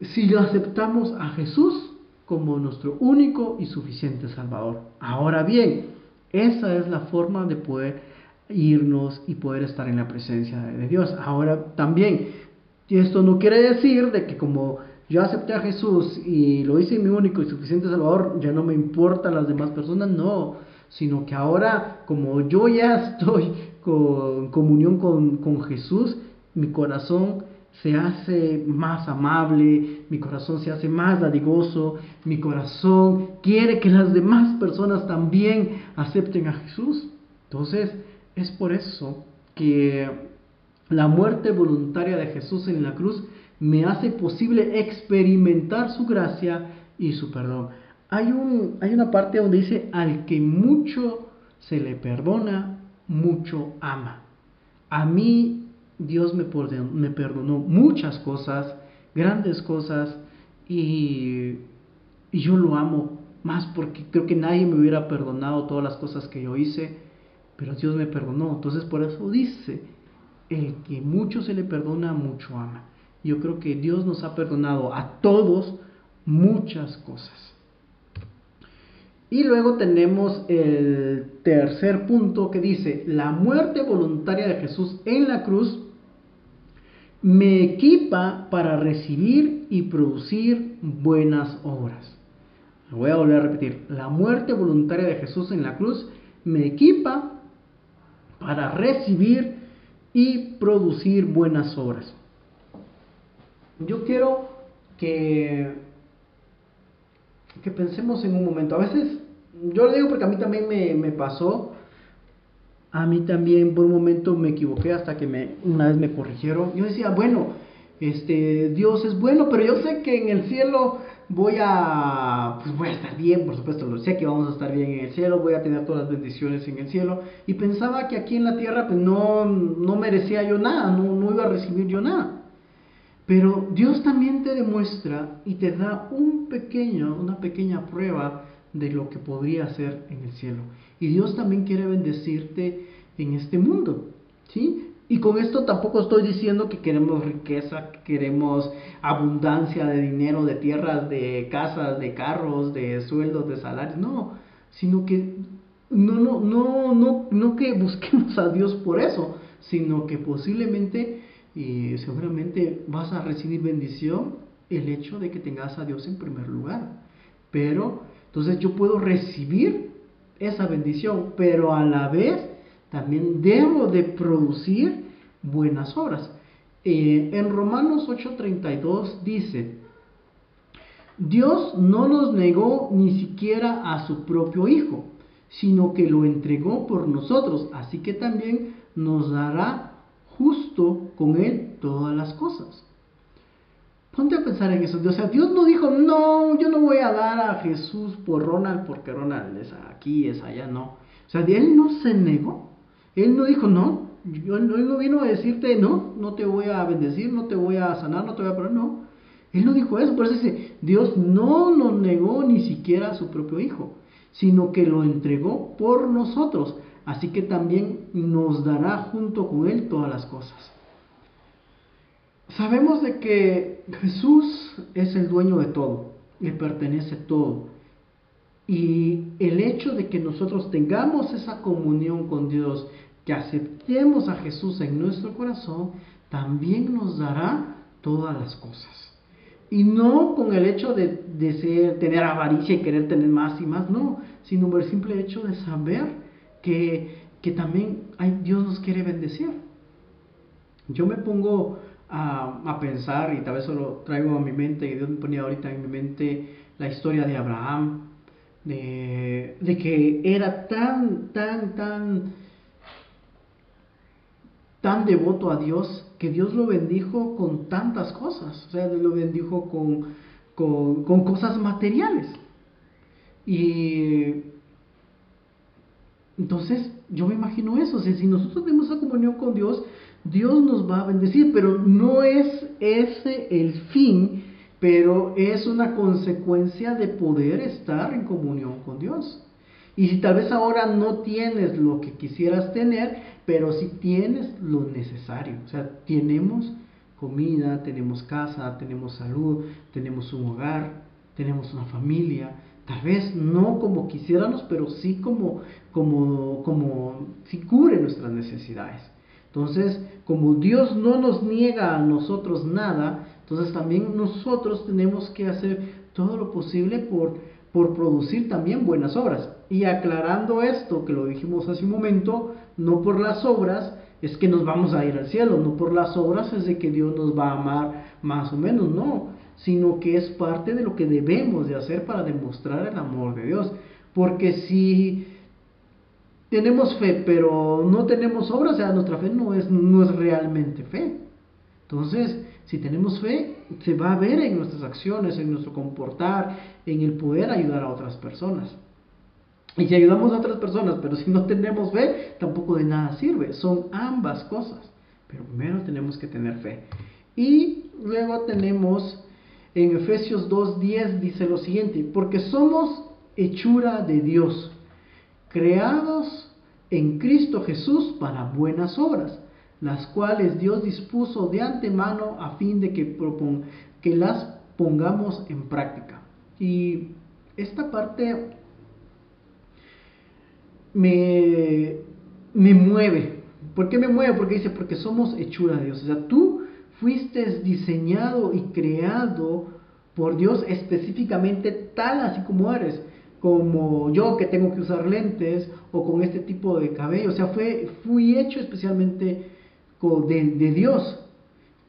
[0.00, 1.90] si aceptamos a Jesús
[2.26, 4.80] como nuestro único y suficiente Salvador.
[5.00, 5.86] Ahora bien,
[6.32, 8.02] esa es la forma de poder
[8.48, 11.14] irnos y poder estar en la presencia de Dios.
[11.22, 12.28] Ahora también,
[12.88, 17.08] esto no quiere decir de que como yo acepté a Jesús y lo hice mi
[17.08, 20.56] único y suficiente Salvador, ya no me importan las demás personas, no,
[20.88, 26.16] sino que ahora como yo ya estoy con comunión con, con Jesús,
[26.54, 27.49] mi corazón
[27.82, 34.12] se hace más amable, mi corazón se hace más dadigoso, mi corazón quiere que las
[34.12, 37.08] demás personas también acepten a Jesús.
[37.44, 37.90] Entonces,
[38.36, 40.10] es por eso que
[40.88, 43.24] la muerte voluntaria de Jesús en la cruz
[43.60, 47.68] me hace posible experimentar su gracia y su perdón.
[48.08, 51.30] Hay, un, hay una parte donde dice, al que mucho
[51.60, 54.22] se le perdona, mucho ama.
[54.88, 55.59] A mí
[56.06, 58.74] Dios me perdonó, muchas cosas,
[59.14, 60.16] grandes cosas,
[60.66, 61.58] y,
[62.32, 66.26] y yo lo amo más porque creo que nadie me hubiera perdonado todas las cosas
[66.28, 66.98] que yo hice,
[67.56, 68.52] pero Dios me perdonó.
[68.54, 69.82] Entonces por eso dice,
[70.48, 72.84] el que mucho se le perdona, mucho ama.
[73.22, 75.74] Yo creo que Dios nos ha perdonado a todos
[76.24, 77.54] muchas cosas.
[79.28, 85.44] Y luego tenemos el tercer punto que dice, la muerte voluntaria de Jesús en la
[85.44, 85.89] cruz
[87.22, 92.16] me equipa para recibir y producir buenas obras.
[92.90, 96.08] Voy a volver a repetir, la muerte voluntaria de Jesús en la cruz
[96.44, 97.32] me equipa
[98.40, 99.56] para recibir
[100.12, 102.12] y producir buenas obras.
[103.78, 104.48] Yo quiero
[104.98, 105.74] que,
[107.62, 108.74] que pensemos en un momento.
[108.74, 109.18] A veces,
[109.72, 111.69] yo lo digo porque a mí también me, me pasó,
[112.92, 116.72] a mí también por un momento me equivoqué hasta que me, una vez me corrigieron.
[116.74, 117.48] Yo decía, bueno,
[118.00, 120.98] este, Dios es bueno, pero yo sé que en el cielo
[121.28, 124.74] voy a, pues voy a estar bien, por supuesto, lo sé que vamos a estar
[124.74, 127.22] bien en el cielo, voy a tener todas las bendiciones en el cielo.
[127.46, 131.30] Y pensaba que aquí en la tierra, pues no, no merecía yo nada, no, no
[131.30, 132.42] iba a recibir yo nada.
[133.26, 139.08] Pero Dios también te demuestra y te da un pequeño, una pequeña prueba de lo
[139.08, 140.62] que podría ser en el cielo.
[141.00, 142.86] Y Dios también quiere bendecirte
[143.18, 144.10] en este mundo,
[144.50, 144.90] ¿sí?
[145.08, 148.70] Y con esto tampoco estoy diciendo que queremos riqueza, que queremos
[149.02, 154.34] abundancia de dinero, de tierras, de casas, de carros, de sueldos, de salarios, no,
[154.70, 155.34] sino que
[155.90, 161.22] no, no, no, no, no que busquemos a Dios por eso, sino que posiblemente
[161.54, 164.36] y seguramente vas a recibir bendición
[164.68, 167.02] el hecho de que tengas a Dios en primer lugar.
[167.50, 169.89] Pero entonces yo puedo recibir
[170.40, 172.40] esa bendición, pero a la vez
[172.90, 175.04] también debo de producir
[175.42, 176.30] buenas obras.
[176.82, 179.78] Eh, en Romanos 8:32 dice,
[181.18, 185.04] Dios no nos negó ni siquiera a su propio Hijo,
[185.50, 189.92] sino que lo entregó por nosotros, así que también nos dará
[190.38, 192.82] justo con Él todas las cosas.
[194.10, 195.00] Ponte a pensar en eso.
[195.04, 198.86] O sea, Dios no dijo, no, yo no voy a dar a Jesús por Ronald
[198.86, 200.82] porque Ronald es aquí, es allá, no.
[201.26, 202.70] O sea, Él no se negó.
[203.14, 207.32] Él no dijo, no, Él no vino a decirte, no, no te voy a bendecir,
[207.32, 209.10] no te voy a sanar, no te voy a poner, no.
[209.52, 213.30] Él no dijo eso, por eso dice, Dios no nos negó ni siquiera a su
[213.30, 213.94] propio Hijo,
[214.32, 220.08] sino que lo entregó por nosotros, así que también nos dará junto con Él todas
[220.08, 220.72] las cosas.
[222.56, 227.68] Sabemos de que Jesús es el dueño de todo, le pertenece todo.
[228.66, 232.86] Y el hecho de que nosotros tengamos esa comunión con Dios,
[233.24, 235.92] que aceptemos a Jesús en nuestro corazón,
[236.28, 239.10] también nos dará todas las cosas.
[239.70, 243.90] Y no con el hecho de, de tener avaricia y querer tener más y más,
[243.90, 246.04] no, sino por el simple hecho de saber
[246.62, 249.50] que, que también hay, Dios nos quiere bendecir.
[250.88, 251.78] Yo me pongo
[252.10, 255.70] a, pensar y tal vez solo traigo a mi mente, y Dios me ponía ahorita
[255.70, 258.08] en mi mente la historia de Abraham,
[258.64, 262.32] de, de que era tan, tan, tan,
[264.80, 269.68] tan devoto a Dios que Dios lo bendijo con tantas cosas, o sea, lo bendijo
[269.70, 270.14] con,
[270.54, 272.28] con, con cosas materiales.
[273.46, 274.42] Y
[276.36, 279.82] entonces yo me imagino eso, o sea, si nosotros tenemos esa comunión con Dios,
[280.24, 284.44] Dios nos va a bendecir, pero no es ese el fin,
[284.78, 289.42] pero es una consecuencia de poder estar en comunión con Dios.
[289.96, 294.82] Y si tal vez ahora no tienes lo que quisieras tener, pero si tienes lo
[294.82, 296.72] necesario, o sea, tenemos
[297.18, 301.02] comida, tenemos casa, tenemos salud, tenemos un hogar,
[301.36, 302.52] tenemos una familia,
[302.86, 305.60] tal vez no como quisiéramos, pero sí como,
[305.92, 309.02] como, como si cubre nuestras necesidades.
[309.52, 315.80] Entonces, como Dios no nos niega a nosotros nada, entonces también nosotros tenemos que hacer
[316.12, 317.34] todo lo posible por,
[317.72, 319.50] por producir también buenas obras.
[319.68, 324.48] Y aclarando esto, que lo dijimos hace un momento, no por las obras es que
[324.48, 327.36] nos vamos a ir al cielo, no por las obras es de que Dios nos
[327.36, 331.66] va a amar más o menos, no, sino que es parte de lo que debemos
[331.66, 333.72] de hacer para demostrar el amor de Dios.
[334.14, 335.26] Porque si
[336.50, 340.82] tenemos fe, pero no tenemos obras, o sea, nuestra fe no es, no es realmente
[340.82, 341.16] fe.
[341.82, 347.00] Entonces, si tenemos fe, se va a ver en nuestras acciones, en nuestro comportar, en
[347.02, 348.76] el poder ayudar a otras personas.
[349.76, 353.52] Y si ayudamos a otras personas, pero si no tenemos fe, tampoco de nada sirve.
[353.52, 354.90] Son ambas cosas.
[355.28, 356.84] Pero primero tenemos que tener fe.
[357.36, 359.22] Y luego tenemos
[359.74, 363.04] en Efesios 2.10 dice lo siguiente, porque somos
[363.36, 364.69] hechura de Dios
[365.50, 366.50] creados
[366.90, 369.38] en Cristo Jesús para buenas obras,
[369.80, 373.16] las cuales Dios dispuso de antemano a fin de que,
[374.00, 376.22] que las pongamos en práctica.
[376.58, 377.08] Y
[377.56, 378.56] esta parte
[380.92, 381.96] me,
[382.54, 383.40] me mueve.
[383.74, 384.34] ¿Por qué me mueve?
[384.34, 386.02] Porque dice, porque somos hechura de Dios.
[386.02, 386.62] O sea, tú
[387.00, 389.68] fuiste diseñado y creado
[390.14, 393.00] por Dios específicamente tal así como eres
[393.40, 397.30] como yo que tengo que usar lentes o con este tipo de cabello.
[397.30, 399.50] O sea, fue, fui hecho especialmente
[400.00, 401.18] de, de Dios,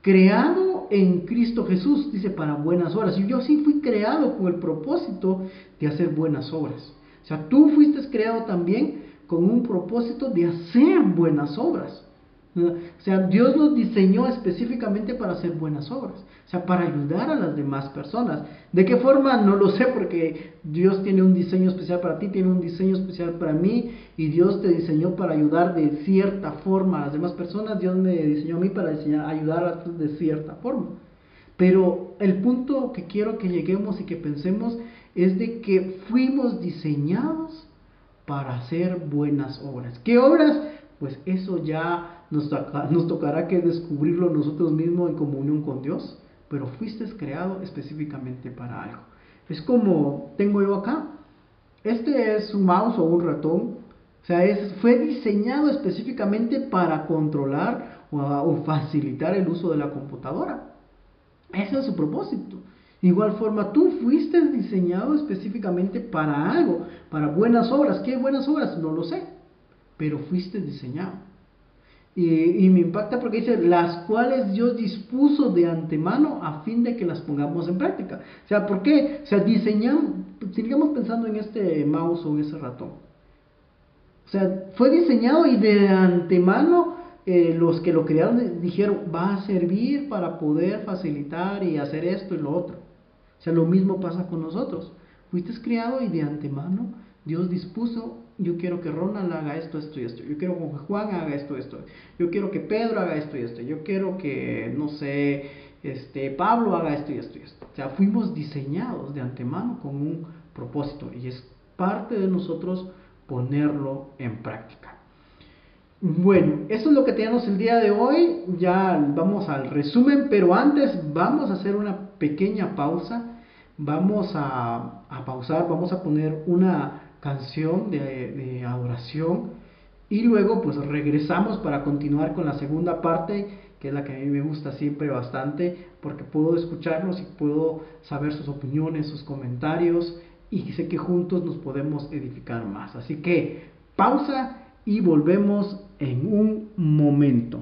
[0.02, 3.18] creado en Cristo Jesús, dice, para buenas obras.
[3.18, 5.44] Y yo sí fui creado con el propósito
[5.80, 6.94] de hacer buenas obras.
[7.24, 12.06] O sea, tú fuiste creado también con un propósito de hacer buenas obras.
[12.54, 17.36] O sea, Dios nos diseñó específicamente para hacer buenas obras, o sea, para ayudar a
[17.36, 18.42] las demás personas.
[18.74, 19.38] ¿De qué forma?
[19.38, 23.36] No lo sé, porque Dios tiene un diseño especial para ti, tiene un diseño especial
[23.36, 27.80] para mí, y Dios te diseñó para ayudar de cierta forma a las demás personas.
[27.80, 30.88] Dios me diseñó a mí para ayudar a de cierta forma.
[31.56, 34.78] Pero el punto que quiero que lleguemos y que pensemos
[35.16, 37.66] es de que fuimos diseñados
[38.26, 40.00] para hacer buenas obras.
[40.04, 40.60] ¿Qué obras?
[41.00, 46.18] Pues eso ya nos, tocará que descubrirlo nosotros mismos en comunión con Dios,
[46.50, 49.02] pero fuiste creado específicamente para algo.
[49.50, 51.08] Es como tengo yo acá,
[51.84, 53.60] este es un mouse o un ratón,
[54.24, 60.76] o sea, es, fue diseñado específicamente para controlar o, facilitar el uso de la computadora.
[61.52, 62.58] Ese es su propósito.
[63.02, 68.00] igual forma, tú fuiste diseñado específicamente para algo, para buenas obras.
[68.02, 68.78] ¿Qué buenas obras?
[68.78, 69.24] No lo sé,
[69.98, 71.31] pero fuiste diseñado.
[72.14, 76.98] Y, y, me impacta porque dice, las cuales Dios dispuso de antemano a fin de
[76.98, 78.20] que las pongamos en práctica.
[78.44, 79.22] O sea, ¿por qué?
[79.24, 80.16] O sea, diseñamos,
[80.54, 82.90] sigamos pensando en este mouse o en ese ratón.
[84.26, 86.96] O sea, fue diseñado y de antemano
[87.26, 92.34] eh, los que lo crearon dijeron, va a servir para poder facilitar y hacer esto
[92.34, 92.78] y lo otro.
[93.40, 94.92] O sea, lo mismo pasa con nosotros.
[95.30, 96.94] Fuiste creado y de antemano
[97.26, 100.24] Dios dispuso, yo quiero que Ronald haga esto, esto y esto.
[100.24, 101.80] Yo quiero que Juan haga esto, esto.
[102.18, 103.62] Yo quiero que Pedro haga esto y esto.
[103.62, 105.50] Yo quiero que, no sé,
[105.84, 107.68] este, Pablo haga esto y esto y esto.
[107.72, 112.88] O sea, fuimos diseñados de antemano con un propósito y es parte de nosotros
[113.28, 114.98] ponerlo en práctica.
[116.02, 118.44] Bueno, eso es lo que tenemos el día de hoy.
[118.58, 123.38] Ya vamos al resumen, pero antes vamos a hacer una pequeña pausa.
[123.78, 129.52] Vamos a, pausar, vamos a poner una canción de, adoración
[130.10, 133.48] y luego pues regresamos para continuar con la segunda parte
[133.80, 137.82] que es la que a mí me gusta siempre bastante, porque puedo escucharlos y puedo
[138.04, 142.96] saber sus opiniones, sus comentarios, y sé que juntos nos podemos edificar más.
[142.96, 147.62] Así que pausa y volvemos en un momento.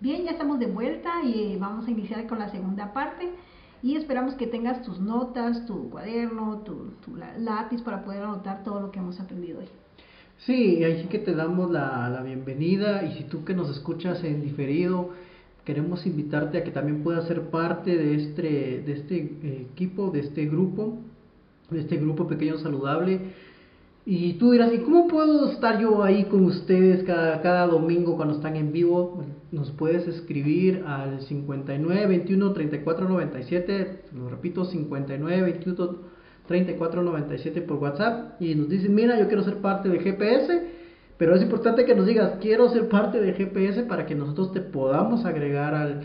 [0.00, 3.30] Bien, ya estamos de vuelta y vamos a iniciar con la segunda parte
[3.82, 6.92] y esperamos que tengas tus notas, tu cuaderno, tu,
[7.38, 9.66] lápiz para poder anotar todo lo que hemos aprendido hoy.
[10.38, 14.22] Sí, ahí sí que te damos la, la bienvenida y si tú que nos escuchas
[14.22, 15.10] en diferido,
[15.64, 20.20] queremos invitarte a que también puedas ser parte de este, de este eh, equipo, de
[20.20, 20.98] este grupo,
[21.70, 23.32] de este grupo pequeño saludable.
[24.10, 28.36] Y tú dirás, ¿y cómo puedo estar yo ahí con ustedes cada, cada domingo cuando
[28.36, 29.22] están en vivo?
[29.52, 35.96] nos puedes escribir al 59 21 34 97, lo repito, 59 21
[36.46, 40.62] 34 97 por WhatsApp y nos dicen, mira, yo quiero ser parte de GPS,
[41.18, 44.62] pero es importante que nos digas, quiero ser parte de GPS para que nosotros te
[44.62, 46.00] podamos agregar al,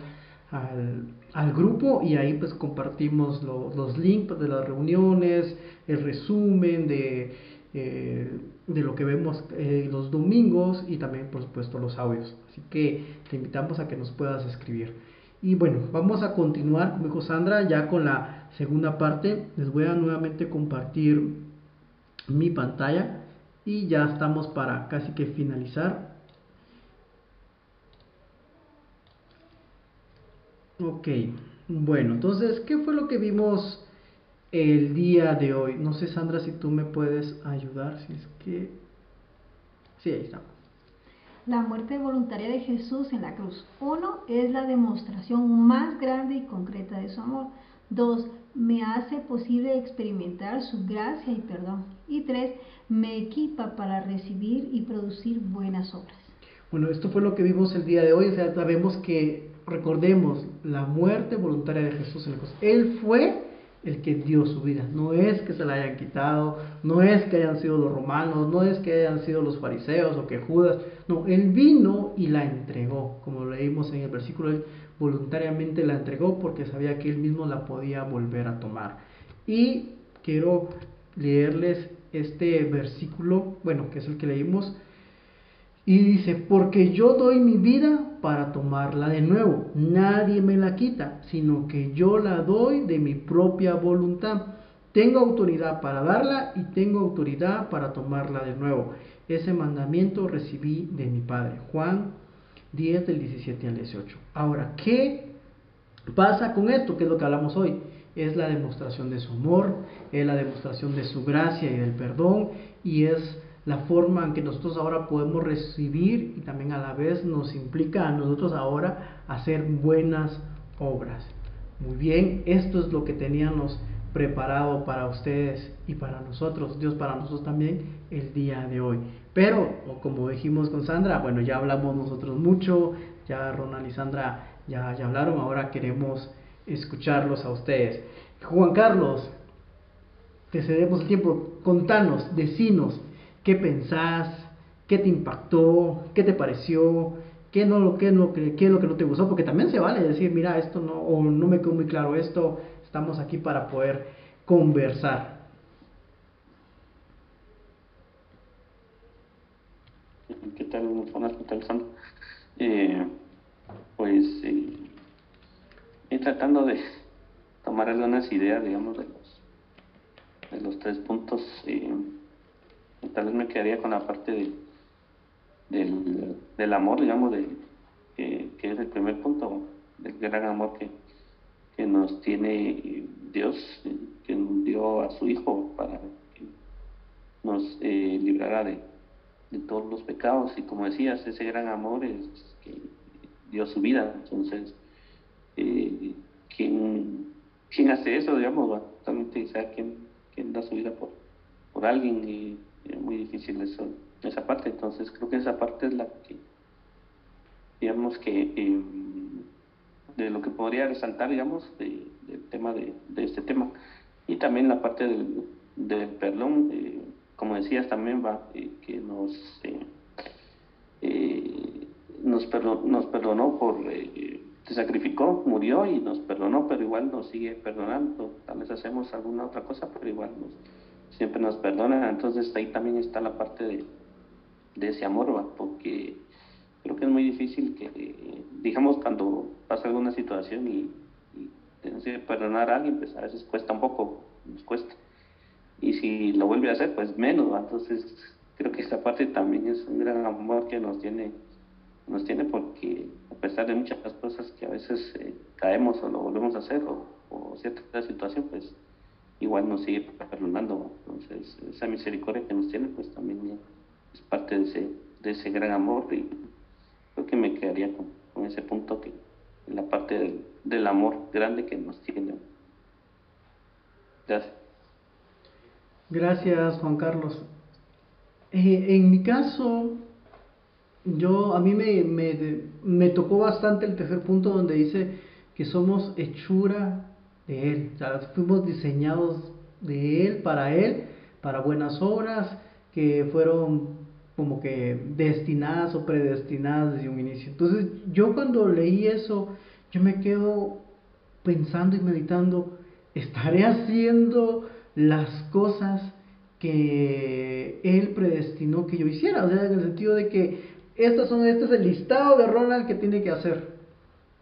[0.52, 7.34] al, al grupo y ahí pues compartimos los links de las reuniones, el resumen de
[7.74, 12.36] eh, de lo que vemos eh, los domingos y también por supuesto los audios.
[12.50, 14.94] Así que te invitamos a que nos puedas escribir.
[15.42, 19.48] Y bueno, vamos a continuar, como dijo Sandra, ya con la segunda parte.
[19.58, 21.36] Les voy a nuevamente compartir
[22.28, 23.24] mi pantalla
[23.66, 26.14] y ya estamos para casi que finalizar.
[30.80, 31.08] Ok,
[31.68, 33.83] bueno, entonces, ¿qué fue lo que vimos
[34.54, 35.76] el día de hoy.
[35.80, 38.70] No sé, Sandra, si tú me puedes ayudar, si es que...
[39.98, 40.42] Sí, ahí está.
[41.48, 43.66] La muerte voluntaria de Jesús en la cruz.
[43.82, 47.48] Uno, es la demostración más grande y concreta de su amor.
[47.90, 51.86] Dos, me hace posible experimentar su gracia y perdón.
[52.08, 52.52] Y tres,
[52.88, 56.16] me equipa para recibir y producir buenas obras.
[56.72, 58.28] Bueno, esto fue lo que vimos el día de hoy.
[58.28, 62.54] O sea, sabemos que, recordemos, la muerte voluntaria de Jesús en la cruz.
[62.62, 63.53] Él fue
[63.84, 64.88] el que dio su vida.
[64.94, 68.64] No es que se la hayan quitado, no es que hayan sido los romanos, no
[68.64, 70.78] es que hayan sido los fariseos o que Judas.
[71.08, 73.20] No, él vino y la entregó.
[73.24, 74.64] Como leímos en el versículo, él
[75.00, 79.00] voluntariamente la entregó porque sabía que él mismo la podía volver a tomar.
[79.46, 79.90] Y
[80.24, 80.70] quiero
[81.16, 84.76] leerles este versículo, bueno, que es el que leímos.
[85.86, 89.72] Y dice, porque yo doy mi vida para tomarla de nuevo.
[89.76, 94.44] Nadie me la quita, sino que yo la doy de mi propia voluntad.
[94.94, 98.94] Tengo autoridad para darla y tengo autoridad para tomarla de nuevo.
[99.28, 101.60] Ese mandamiento recibí de mi Padre.
[101.72, 102.14] Juan
[102.74, 104.18] 10 del 17 al 18.
[104.34, 105.32] Ahora, ¿qué
[106.16, 106.96] pasa con esto?
[106.96, 107.82] ¿Qué es lo que hablamos hoy?
[108.16, 109.76] Es la demostración de su amor,
[110.12, 112.50] es la demostración de su gracia y del perdón
[112.84, 117.24] y es la forma en que nosotros ahora podemos recibir y también a la vez
[117.24, 120.42] nos implica a nosotros ahora hacer buenas
[120.80, 121.26] obras.
[121.80, 123.80] Muy bien, esto es lo que teníamos
[124.14, 129.00] preparado para ustedes y para nosotros, Dios para nosotros también el día de hoy.
[129.34, 132.94] Pero, como dijimos con Sandra, bueno, ya hablamos nosotros mucho,
[133.28, 136.30] ya Ronald y Sandra ya, ya hablaron, ahora queremos
[136.68, 138.04] escucharlos a ustedes.
[138.44, 139.30] Juan Carlos,
[140.52, 143.02] te cedemos el tiempo, contanos, decinos,
[143.44, 144.48] qué pensás,
[144.88, 147.14] qué te impactó, qué te pareció,
[147.52, 150.02] qué, no, qué, no, qué, es lo que no te gustó, porque también se vale
[150.02, 154.08] decir, mira, esto no, o no me quedó muy claro esto, estamos aquí para poder
[154.46, 155.44] conversar.
[160.58, 160.88] ¿Qué tal?
[160.88, 161.84] Buenas, ¿qué tal, Sam?
[162.60, 163.06] Eh,
[163.98, 166.80] pues, eh, tratando de
[167.66, 169.42] tomar algunas ideas, digamos, de los,
[170.52, 171.42] de los tres puntos.
[171.66, 171.92] Eh,
[173.24, 174.52] tal vez me quedaría con la parte de,
[175.70, 177.48] del, del amor, digamos, de,
[178.18, 179.62] que, es el primer punto,
[179.98, 180.90] del gran amor que,
[181.78, 183.56] que nos tiene Dios,
[184.26, 186.02] que nos dio a su Hijo para
[186.34, 186.44] que
[187.44, 188.80] nos eh, librara de,
[189.52, 190.52] de todos los pecados.
[190.58, 192.28] Y como decías, ese gran amor es
[192.62, 192.74] que
[193.52, 194.14] dio su vida.
[194.22, 194.74] Entonces,
[195.56, 196.14] eh,
[196.56, 197.28] ¿quién,
[197.74, 198.82] ¿quién, hace eso, digamos?
[199.00, 199.96] Totalmente, ¿quién,
[200.36, 201.10] quién da su vida por,
[201.72, 202.28] por alguien?
[202.28, 202.58] Y,
[203.02, 203.88] muy difícil eso,
[204.24, 204.70] esa parte.
[204.70, 206.36] Entonces creo que esa parte es la que,
[207.82, 209.44] digamos que, em,
[210.18, 213.70] de lo que podría resaltar, digamos, de, del tema de, este tema.
[214.28, 215.44] Y también la parte del,
[215.76, 217.02] del perdón, eh,
[217.36, 219.62] como decías también, va, eh, que nos,
[221.02, 221.88] eh,
[222.24, 223.84] nos, perdonó, nos perdonó por,
[224.66, 228.32] se sacrificó, murió y nos perdonó, pero igual nos sigue perdonando.
[228.46, 230.52] Tal vez hacemos alguna otra cosa, pero igual nos
[231.18, 232.10] siempre nos perdona.
[232.10, 233.86] Entonces ahí también está la parte de,
[234.76, 235.46] de ese amor, ¿va?
[235.58, 236.16] porque
[236.84, 240.92] creo que es muy difícil que, digamos, cuando pasa alguna situación y,
[241.36, 241.50] y
[241.82, 244.94] que perdonar a alguien, pues a veces cuesta un poco, nos cuesta.
[245.82, 247.58] Y si lo vuelve a hacer, pues menos.
[247.58, 248.16] Entonces
[248.58, 251.32] creo que esa parte también es un gran amor que nos tiene,
[252.08, 253.08] nos tiene porque
[253.44, 257.06] pesar de muchas cosas que a veces eh, caemos o lo volvemos a hacer o,
[257.30, 258.74] o cierta situación, pues
[259.40, 260.92] igual nos sigue perdonando.
[261.06, 263.60] Entonces, esa misericordia que nos tiene, pues también
[264.14, 264.88] es parte de ese,
[265.22, 266.30] de ese gran amor y
[267.14, 269.12] creo que me quedaría con, ese punto que
[269.68, 272.34] la parte del, del amor grande que nos tiene.
[274.28, 274.54] Gracias.
[276.10, 277.42] Gracias, Juan Carlos.
[278.52, 279.94] Eh, en mi caso,
[281.06, 285.20] yo a mí me, me, me, tocó bastante el tercer punto donde dice
[285.56, 287.13] que somos hechura
[287.48, 287.92] de Él.
[287.96, 291.04] O sea, fuimos diseñados de Él, para Él,
[291.42, 292.58] para buenas obras
[292.94, 294.04] que fueron
[294.36, 297.52] como que destinadas o predestinadas desde un inicio.
[297.52, 299.50] Entonces, yo cuando leí eso,
[299.92, 300.78] yo me quedo
[301.44, 302.80] pensando y meditando,
[303.14, 306.02] ¿estaré haciendo las cosas
[306.60, 309.46] que Él predestinó que yo hiciera?
[309.46, 312.88] O sea, en el sentido de que estas son, este es el listado de Ronald
[312.88, 313.73] que tiene que hacer.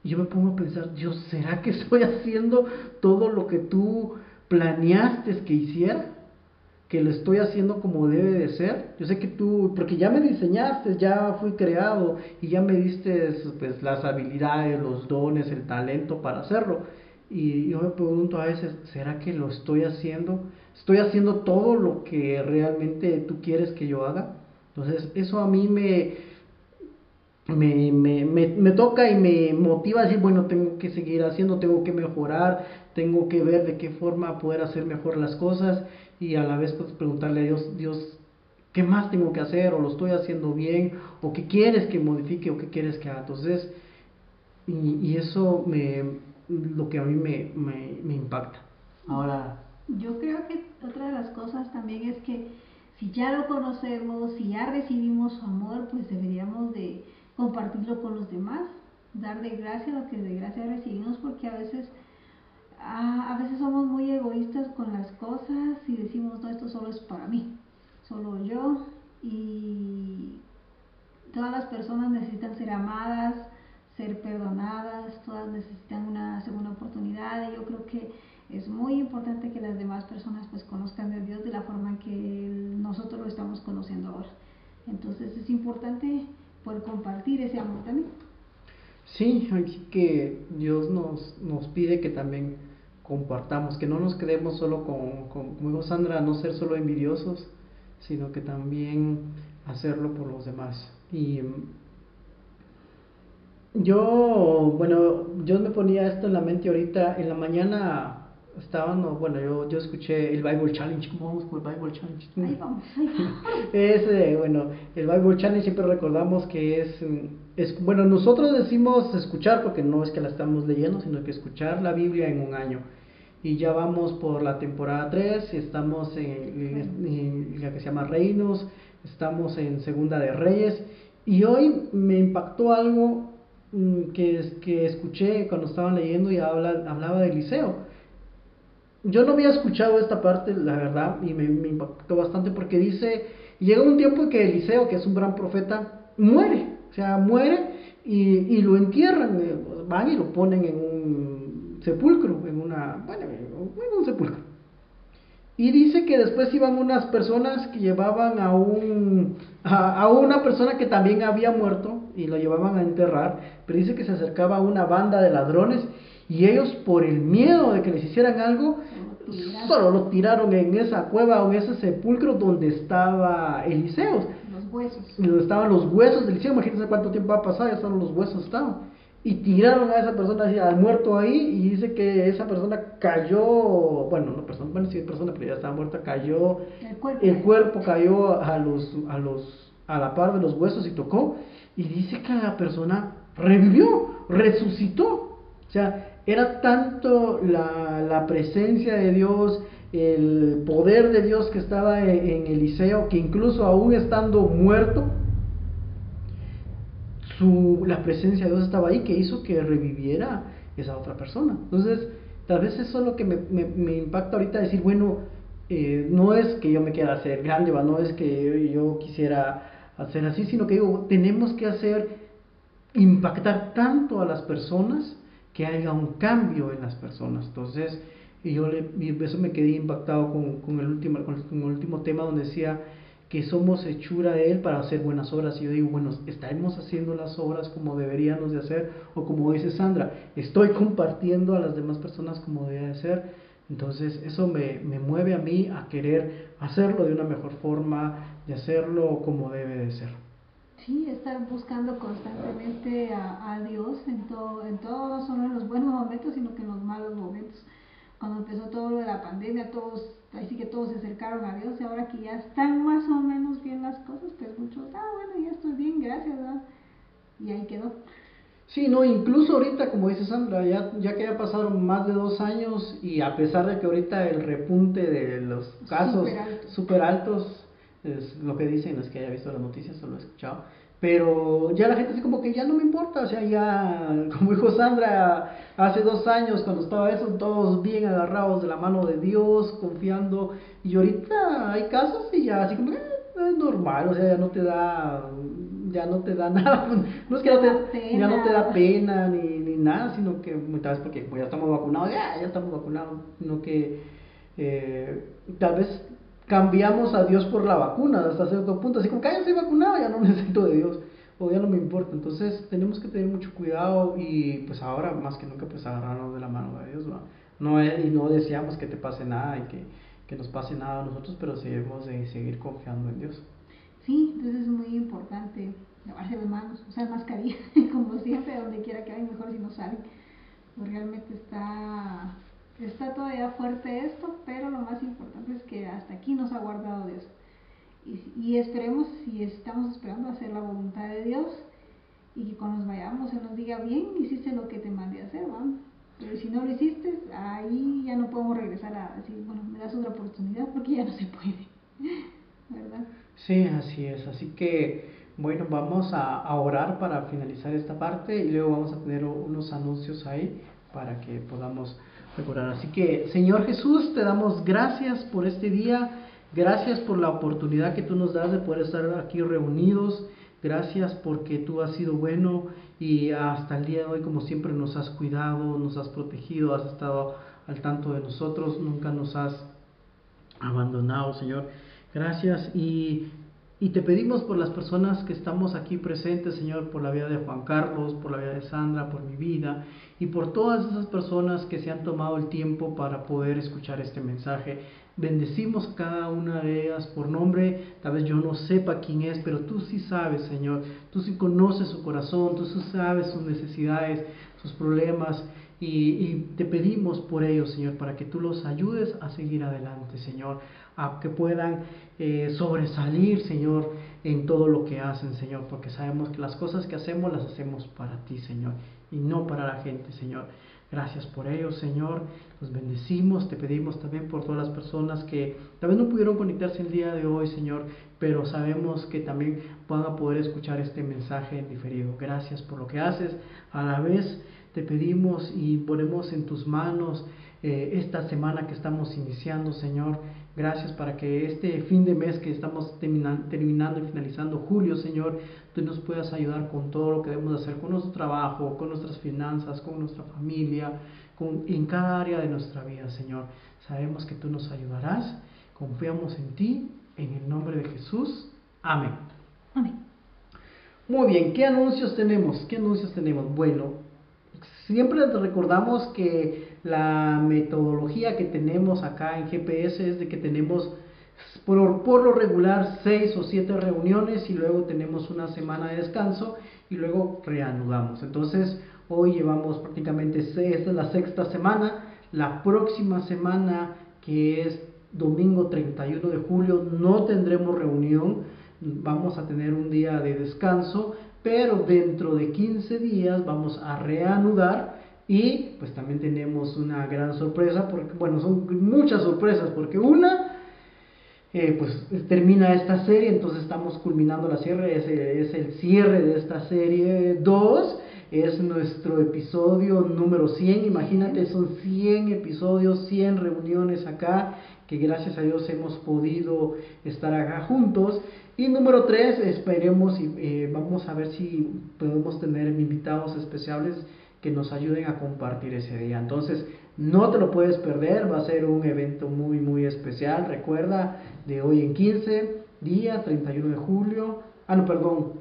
[0.03, 2.65] Y yo me pongo a pensar, Dios, ¿será que estoy haciendo
[3.01, 4.15] todo lo que tú
[4.47, 6.05] planeaste que hiciera?
[6.87, 8.95] Que lo estoy haciendo como debe de ser.
[8.99, 13.33] Yo sé que tú, porque ya me diseñaste, ya fui creado y ya me diste
[13.59, 16.79] pues, las habilidades, los dones, el talento para hacerlo.
[17.29, 20.41] Y yo me pregunto a veces, ¿será que lo estoy haciendo?
[20.75, 24.33] ¿Estoy haciendo todo lo que realmente tú quieres que yo haga?
[24.75, 26.15] Entonces, eso a mí me,
[27.51, 31.83] me, me, me, toca y me motiva a decir, bueno, tengo que seguir haciendo, tengo
[31.83, 35.83] que mejorar, tengo que ver de qué forma poder hacer mejor las cosas
[36.19, 38.17] y a la vez pues preguntarle a Dios, Dios,
[38.73, 39.73] ¿qué más tengo que hacer?
[39.73, 40.93] ¿O lo estoy haciendo bien?
[41.21, 42.51] ¿O qué quieres que modifique?
[42.51, 43.21] ¿O qué quieres que haga?
[43.21, 43.73] Entonces,
[44.67, 46.03] y, y eso me,
[46.49, 48.59] lo que a mí me, me, me impacta.
[49.07, 49.63] Ahora...
[49.87, 52.47] Yo creo que otra de las cosas también es que
[52.97, 57.03] si ya lo conocemos, si ya recibimos su amor, pues deberíamos de
[57.41, 58.69] compartirlo con los demás,
[59.15, 61.89] dar de gracia lo que de gracia recibimos, porque a veces,
[62.79, 67.25] a, veces somos muy egoístas con las cosas y decimos, no, esto solo es para
[67.25, 67.57] mí,
[68.07, 68.85] solo yo,
[69.23, 70.37] y
[71.33, 73.33] todas las personas necesitan ser amadas,
[73.97, 78.13] ser perdonadas, todas necesitan una segunda oportunidad y yo creo que
[78.51, 82.75] es muy importante que las demás personas pues conozcan de Dios de la forma que
[82.77, 84.29] nosotros lo estamos conociendo ahora.
[84.85, 86.27] Entonces es importante
[86.63, 88.07] por compartir ese amor también.
[89.05, 92.57] Sí, así que Dios nos, nos pide que también
[93.03, 97.47] compartamos, que no nos quedemos solo con, con, como dijo Sandra, no ser solo envidiosos,
[97.99, 99.19] sino que también
[99.65, 100.91] hacerlo por los demás.
[101.11, 101.41] Y
[103.73, 108.20] yo, bueno, yo me ponía esto en la mente ahorita, en la mañana
[108.59, 112.27] estaban, bueno, yo, yo escuché el Bible Challenge, ¿cómo vamos con el Bible Challenge?
[112.37, 113.43] Ahí vamos, ahí vamos.
[113.73, 116.95] es, eh, bueno, el Bible Challenge siempre recordamos que es,
[117.55, 121.81] es, bueno, nosotros decimos escuchar porque no es que la estamos leyendo, sino que escuchar
[121.81, 122.79] la Biblia en un año.
[123.43, 128.67] Y ya vamos por la temporada 3, estamos en, en la que se llama Reinos,
[129.03, 130.83] estamos en Segunda de Reyes,
[131.25, 133.31] y hoy me impactó algo
[133.71, 137.90] mm, que, que escuché cuando estaban leyendo y habla, hablaba de Eliseo
[139.03, 143.25] yo no había escuchado esta parte, la verdad, y me, impactó bastante porque dice,
[143.59, 147.71] llega un tiempo que Eliseo, que es un gran profeta, muere, o sea, muere
[148.05, 149.55] y, y lo entierran, eh,
[149.87, 154.51] van y lo ponen en un sepulcro, en una, bueno, en un sepulcro.
[155.57, 160.77] Y dice que después iban unas personas que llevaban a, un, a, a, una persona
[160.77, 164.85] que también había muerto y lo llevaban a enterrar, pero dice que se acercaba una
[164.85, 165.81] banda de ladrones
[166.31, 168.77] y ellos por el miedo de que les hicieran algo,
[169.67, 174.27] solo lo tiraron en esa cueva o en ese sepulcro donde estaba Eliseo.
[174.49, 175.03] Los huesos.
[175.17, 178.45] Donde estaban los huesos de Eliseo, imagínense cuánto tiempo ha pasado, ya estaban los huesos
[178.45, 178.77] estaban.
[179.25, 183.41] Y tiraron a esa persona al muerto ahí, y dice que esa persona cayó,
[184.09, 186.59] bueno, no persona, bueno, sí persona, pero ya estaba muerta, cayó,
[186.89, 190.87] el cuerpo, el cuerpo cayó a los, a los, a la par de los huesos
[190.87, 191.35] y tocó,
[191.75, 195.27] y dice que la persona revivió, resucitó.
[195.67, 202.01] O sea, era tanto la, la, presencia de Dios, el poder de Dios que estaba
[202.01, 205.05] en, Eliseo, que incluso aún estando muerto,
[207.37, 210.43] su, la presencia de Dios estaba ahí, que hizo que reviviera
[210.77, 211.57] esa otra persona.
[211.63, 212.07] Entonces,
[212.47, 215.19] tal vez eso es lo que me, me, impacta ahorita, decir, bueno,
[215.69, 220.25] eh, no es que yo me quiera hacer grande, no es que yo quisiera hacer
[220.25, 222.09] así, sino que digo, tenemos que hacer,
[222.93, 225.17] impactar tanto a las personas,
[225.69, 227.47] que un cambio en las personas.
[227.47, 228.01] Entonces,
[228.43, 228.89] y yo le,
[229.23, 232.79] eso me quedé impactado con, el último, con el último tema donde decía
[233.29, 235.61] que somos hechura de Él para hacer buenas obras.
[235.61, 238.91] Y yo digo, bueno, ¿estaremos haciendo las obras como deberíamos de hacer?
[239.15, 243.23] O como dice Sandra, ¿estoy compartiendo a las demás personas como debería de ser?
[243.69, 248.55] Entonces eso me, me mueve a mí a querer hacerlo de una mejor forma, de
[248.55, 250.30] hacerlo como debe de ser.
[250.85, 255.67] Sí, estar buscando constantemente a, a Dios en todo, en todo, no solo en los
[255.67, 257.61] buenos momentos, sino que en los malos momentos.
[258.19, 261.55] Cuando empezó todo lo de la pandemia, todos, ahí sí que todos se acercaron a
[261.55, 265.05] Dios y ahora que ya están más o menos bien las cosas, pues muchos, ah,
[265.15, 266.63] bueno, ya estoy bien, gracias, ¿verdad?
[267.39, 267.93] Y ahí quedó.
[268.67, 272.39] Sí, no, incluso ahorita, como dice Sandra, ya, ya que ya pasaron más de dos
[272.41, 276.27] años y a pesar de que ahorita el repunte de los casos
[276.69, 277.67] súper altos
[278.03, 280.63] es lo que dicen, no es que haya visto las noticias, solo he escuchado.
[280.99, 284.51] Pero ya la gente así como que ya no me importa, o sea, ya, como
[284.51, 289.17] dijo Sandra, hace dos años cuando estaba eso, todos bien agarrados de la mano de
[289.17, 293.01] Dios, confiando, y ahorita hay casos y ya así como eh,
[293.35, 295.27] es normal, o sea, ya no te da,
[295.89, 296.87] ya no te da nada,
[297.29, 300.51] no es que no te, ya no te da pena ni, ni nada, sino que
[300.51, 304.03] tal vez porque pues, ya estamos vacunados, ya, ya estamos vacunados, sino que
[304.57, 305.25] eh,
[305.57, 306.03] tal vez
[306.51, 309.97] cambiamos a Dios por la vacuna hasta cierto punto, así como que ya estoy vacunado,
[309.97, 310.99] ya no necesito de Dios,
[311.39, 312.11] o ya no me importa.
[312.11, 316.41] Entonces tenemos que tener mucho cuidado y pues ahora más que nunca pues agarrarnos de
[316.41, 317.05] la mano de Dios,
[317.57, 319.85] No, y no deseamos que te pase nada y que,
[320.27, 323.41] que nos pase nada a nosotros, pero debemos de seguir confiando en Dios.
[324.05, 325.73] Sí, entonces es muy importante
[326.05, 327.55] lavarse las manos, usar mascarilla,
[327.93, 329.99] como siempre, donde quiera que vayan, mejor si no salen.
[330.75, 332.35] Realmente está
[332.81, 337.07] Está todavía fuerte esto, pero lo más importante es que hasta aquí nos ha guardado
[337.07, 337.27] Dios.
[338.35, 341.47] Y, esperemos, si estamos esperando hacer la voluntad de Dios,
[342.35, 345.47] y que cuando nos vayamos se nos diga, bien, hiciste lo que te mandé hacer,
[345.47, 345.75] ¿no?
[346.19, 349.93] Pero si no lo hiciste, ahí ya no podemos regresar a decir, bueno, me das
[349.93, 351.67] otra oportunidad porque ya no se puede,
[352.69, 353.05] ¿verdad?
[353.35, 354.25] Sí, así es.
[354.27, 359.23] Así que, bueno, vamos a orar para finalizar esta parte y luego vamos a tener
[359.25, 360.61] unos anuncios ahí
[360.93, 361.99] para que podamos
[362.37, 368.03] Así que, Señor Jesús, te damos gracias por este día, gracias por la oportunidad que
[368.03, 370.25] tú nos das de poder estar aquí reunidos,
[370.63, 372.67] gracias porque tú has sido bueno
[372.99, 376.85] y hasta el día de hoy, como siempre, nos has cuidado, nos has protegido, has
[376.85, 377.35] estado
[377.67, 379.53] al tanto de nosotros, nunca nos has
[380.61, 381.65] abandonado, Señor.
[382.13, 383.27] Gracias y
[383.81, 387.37] y te pedimos por las personas que estamos aquí presentes, Señor, por la vida de
[387.37, 389.85] Juan Carlos, por la vida de Sandra, por mi vida
[390.19, 394.21] y por todas esas personas que se han tomado el tiempo para poder escuchar este
[394.21, 394.81] mensaje.
[395.17, 397.95] Bendecimos cada una de ellas por nombre.
[398.03, 400.83] Tal vez yo no sepa quién es, pero tú sí sabes, Señor.
[401.09, 404.23] Tú sí conoces su corazón, tú sí sabes sus necesidades,
[404.61, 405.43] sus problemas.
[405.81, 410.59] Y, te pedimos por ellos, Señor, para que tú los ayudes a seguir adelante, Señor,
[410.95, 411.79] a que puedan
[412.19, 413.91] eh, sobresalir, Señor,
[414.23, 417.87] en todo lo que hacen, Señor, porque sabemos que las cosas que hacemos las hacemos
[417.87, 418.73] para ti, Señor,
[419.11, 420.45] y no para la gente, Señor.
[420.91, 422.23] Gracias por ello, Señor.
[422.59, 423.47] Los bendecimos.
[423.49, 427.25] Te pedimos también por todas las personas que también no pudieron conectarse el día de
[427.25, 427.85] hoy, Señor,
[428.19, 432.15] pero sabemos que también van a poder escuchar este mensaje en diferido.
[432.19, 433.35] Gracias por lo que haces.
[433.71, 434.41] A la vez
[434.73, 437.25] te pedimos y ponemos en tus manos
[437.63, 440.19] eh, esta semana que estamos iniciando, Señor.
[440.55, 445.39] Gracias para que este fin de mes que estamos terminando y finalizando julio, Señor,
[445.73, 449.17] tú nos puedas ayudar con todo lo que debemos hacer, con nuestro trabajo, con nuestras
[449.19, 450.99] finanzas, con nuestra familia,
[451.37, 453.45] con, en cada área de nuestra vida, Señor.
[453.87, 455.37] Sabemos que tú nos ayudarás,
[455.73, 458.49] confiamos en ti, en el nombre de Jesús.
[458.81, 459.11] Amén.
[459.73, 459.99] Amén.
[461.07, 462.65] Muy bien, ¿qué anuncios tenemos?
[462.67, 463.55] ¿Qué anuncios tenemos?
[463.55, 464.00] Bueno,
[464.87, 470.93] siempre recordamos que la metodología que tenemos acá en GPS es de que tenemos
[471.65, 476.57] por, lo regular seis o siete reuniones y luego tenemos una semana de descanso
[476.89, 478.23] y luego reanudamos.
[478.23, 485.67] Entonces hoy llevamos prácticamente, esta es la sexta semana, la próxima semana que es domingo
[485.67, 488.43] 31 de julio no tendremos reunión,
[488.79, 495.01] vamos a tener un día de descanso, pero dentro de 15 días vamos a reanudar
[495.27, 500.57] y pues también tenemos una gran sorpresa, porque bueno, son muchas sorpresas, porque una,
[501.53, 506.37] eh, pues termina esta serie, entonces estamos culminando la serie, es, es el cierre de
[506.37, 507.35] esta serie.
[507.35, 507.97] Dos,
[508.31, 514.55] es nuestro episodio número 100, imagínate, son 100 episodios, 100 reuniones acá,
[514.87, 518.21] que gracias a Dios hemos podido estar acá juntos.
[518.57, 523.95] Y número 3, esperemos y eh, vamos a ver si podemos tener invitados especiales
[524.41, 526.19] que nos ayuden a compartir ese día.
[526.19, 526.65] Entonces,
[526.97, 530.45] no te lo puedes perder, va a ser un evento muy, muy especial.
[530.47, 534.39] Recuerda, de hoy en 15, día, 31 de julio.
[534.67, 535.33] Ah, no, perdón.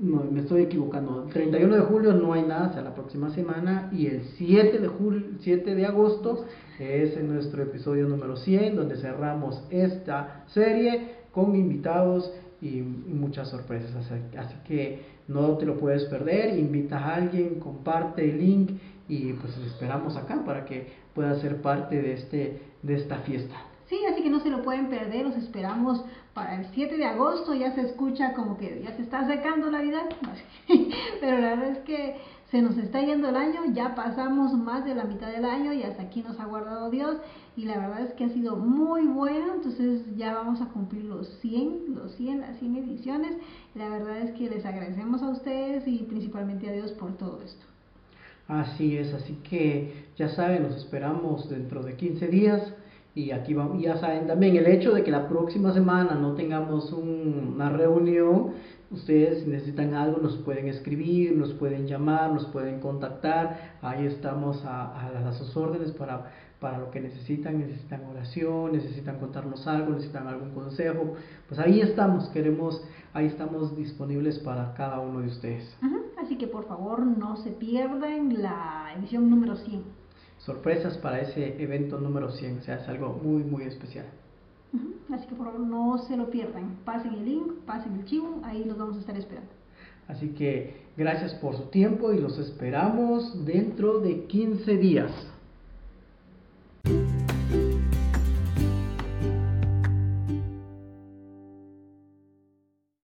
[0.00, 1.28] No, me estoy equivocando.
[1.32, 5.22] 31 de julio no hay nada hasta la próxima semana y el 7 de, julio,
[5.40, 6.44] 7 de agosto
[6.78, 13.94] es nuestro episodio número 100 donde cerramos esta serie con invitados y, muchas sorpresas.
[13.94, 18.70] Así, que no te lo puedes perder, invita a alguien, comparte el link
[19.08, 23.56] y pues esperamos acá para que pueda ser parte de, este, de esta fiesta.
[23.88, 27.54] Sí, así que no se lo pueden perder, los esperamos para el 7 de agosto,
[27.54, 30.02] ya se escucha como que ya se está acercando la vida,
[31.20, 32.16] pero la verdad es que
[32.50, 35.84] se nos está yendo el año, ya pasamos más de la mitad del año y
[35.84, 37.16] hasta aquí nos ha guardado Dios
[37.56, 41.28] y la verdad es que ha sido muy bueno, entonces ya vamos a cumplir los
[41.40, 43.36] 100, los 100, las 100 ediciones,
[43.76, 47.64] la verdad es que les agradecemos a ustedes y principalmente a Dios por todo esto.
[48.48, 52.74] Así es, así que ya saben, nos esperamos dentro de 15 días
[53.14, 56.92] y aquí vamos, ya saben también el hecho de que la próxima semana no tengamos
[56.92, 58.54] una reunión,
[58.90, 64.64] ustedes si necesitan algo nos pueden escribir, nos pueden llamar, nos pueden contactar, ahí estamos
[64.64, 66.30] a, a, sus órdenes para,
[66.60, 71.14] para lo que necesitan, necesitan oración, necesitan contarnos algo, necesitan algún consejo,
[71.48, 72.82] pues ahí estamos, queremos,
[73.12, 75.76] ahí estamos disponibles para cada uno de ustedes.
[76.18, 80.00] Así que por favor no se pierdan la edición número 100
[80.40, 82.58] sorpresas para ese evento número 100.
[82.58, 84.06] O sea, es algo muy, muy especial.
[85.12, 86.76] Así que por favor no se lo pierdan.
[86.84, 89.50] Pasen el link, pasen el chivo, ahí los vamos a estar esperando.
[90.06, 95.10] Así que gracias por su tiempo y los esperamos dentro de 15 días.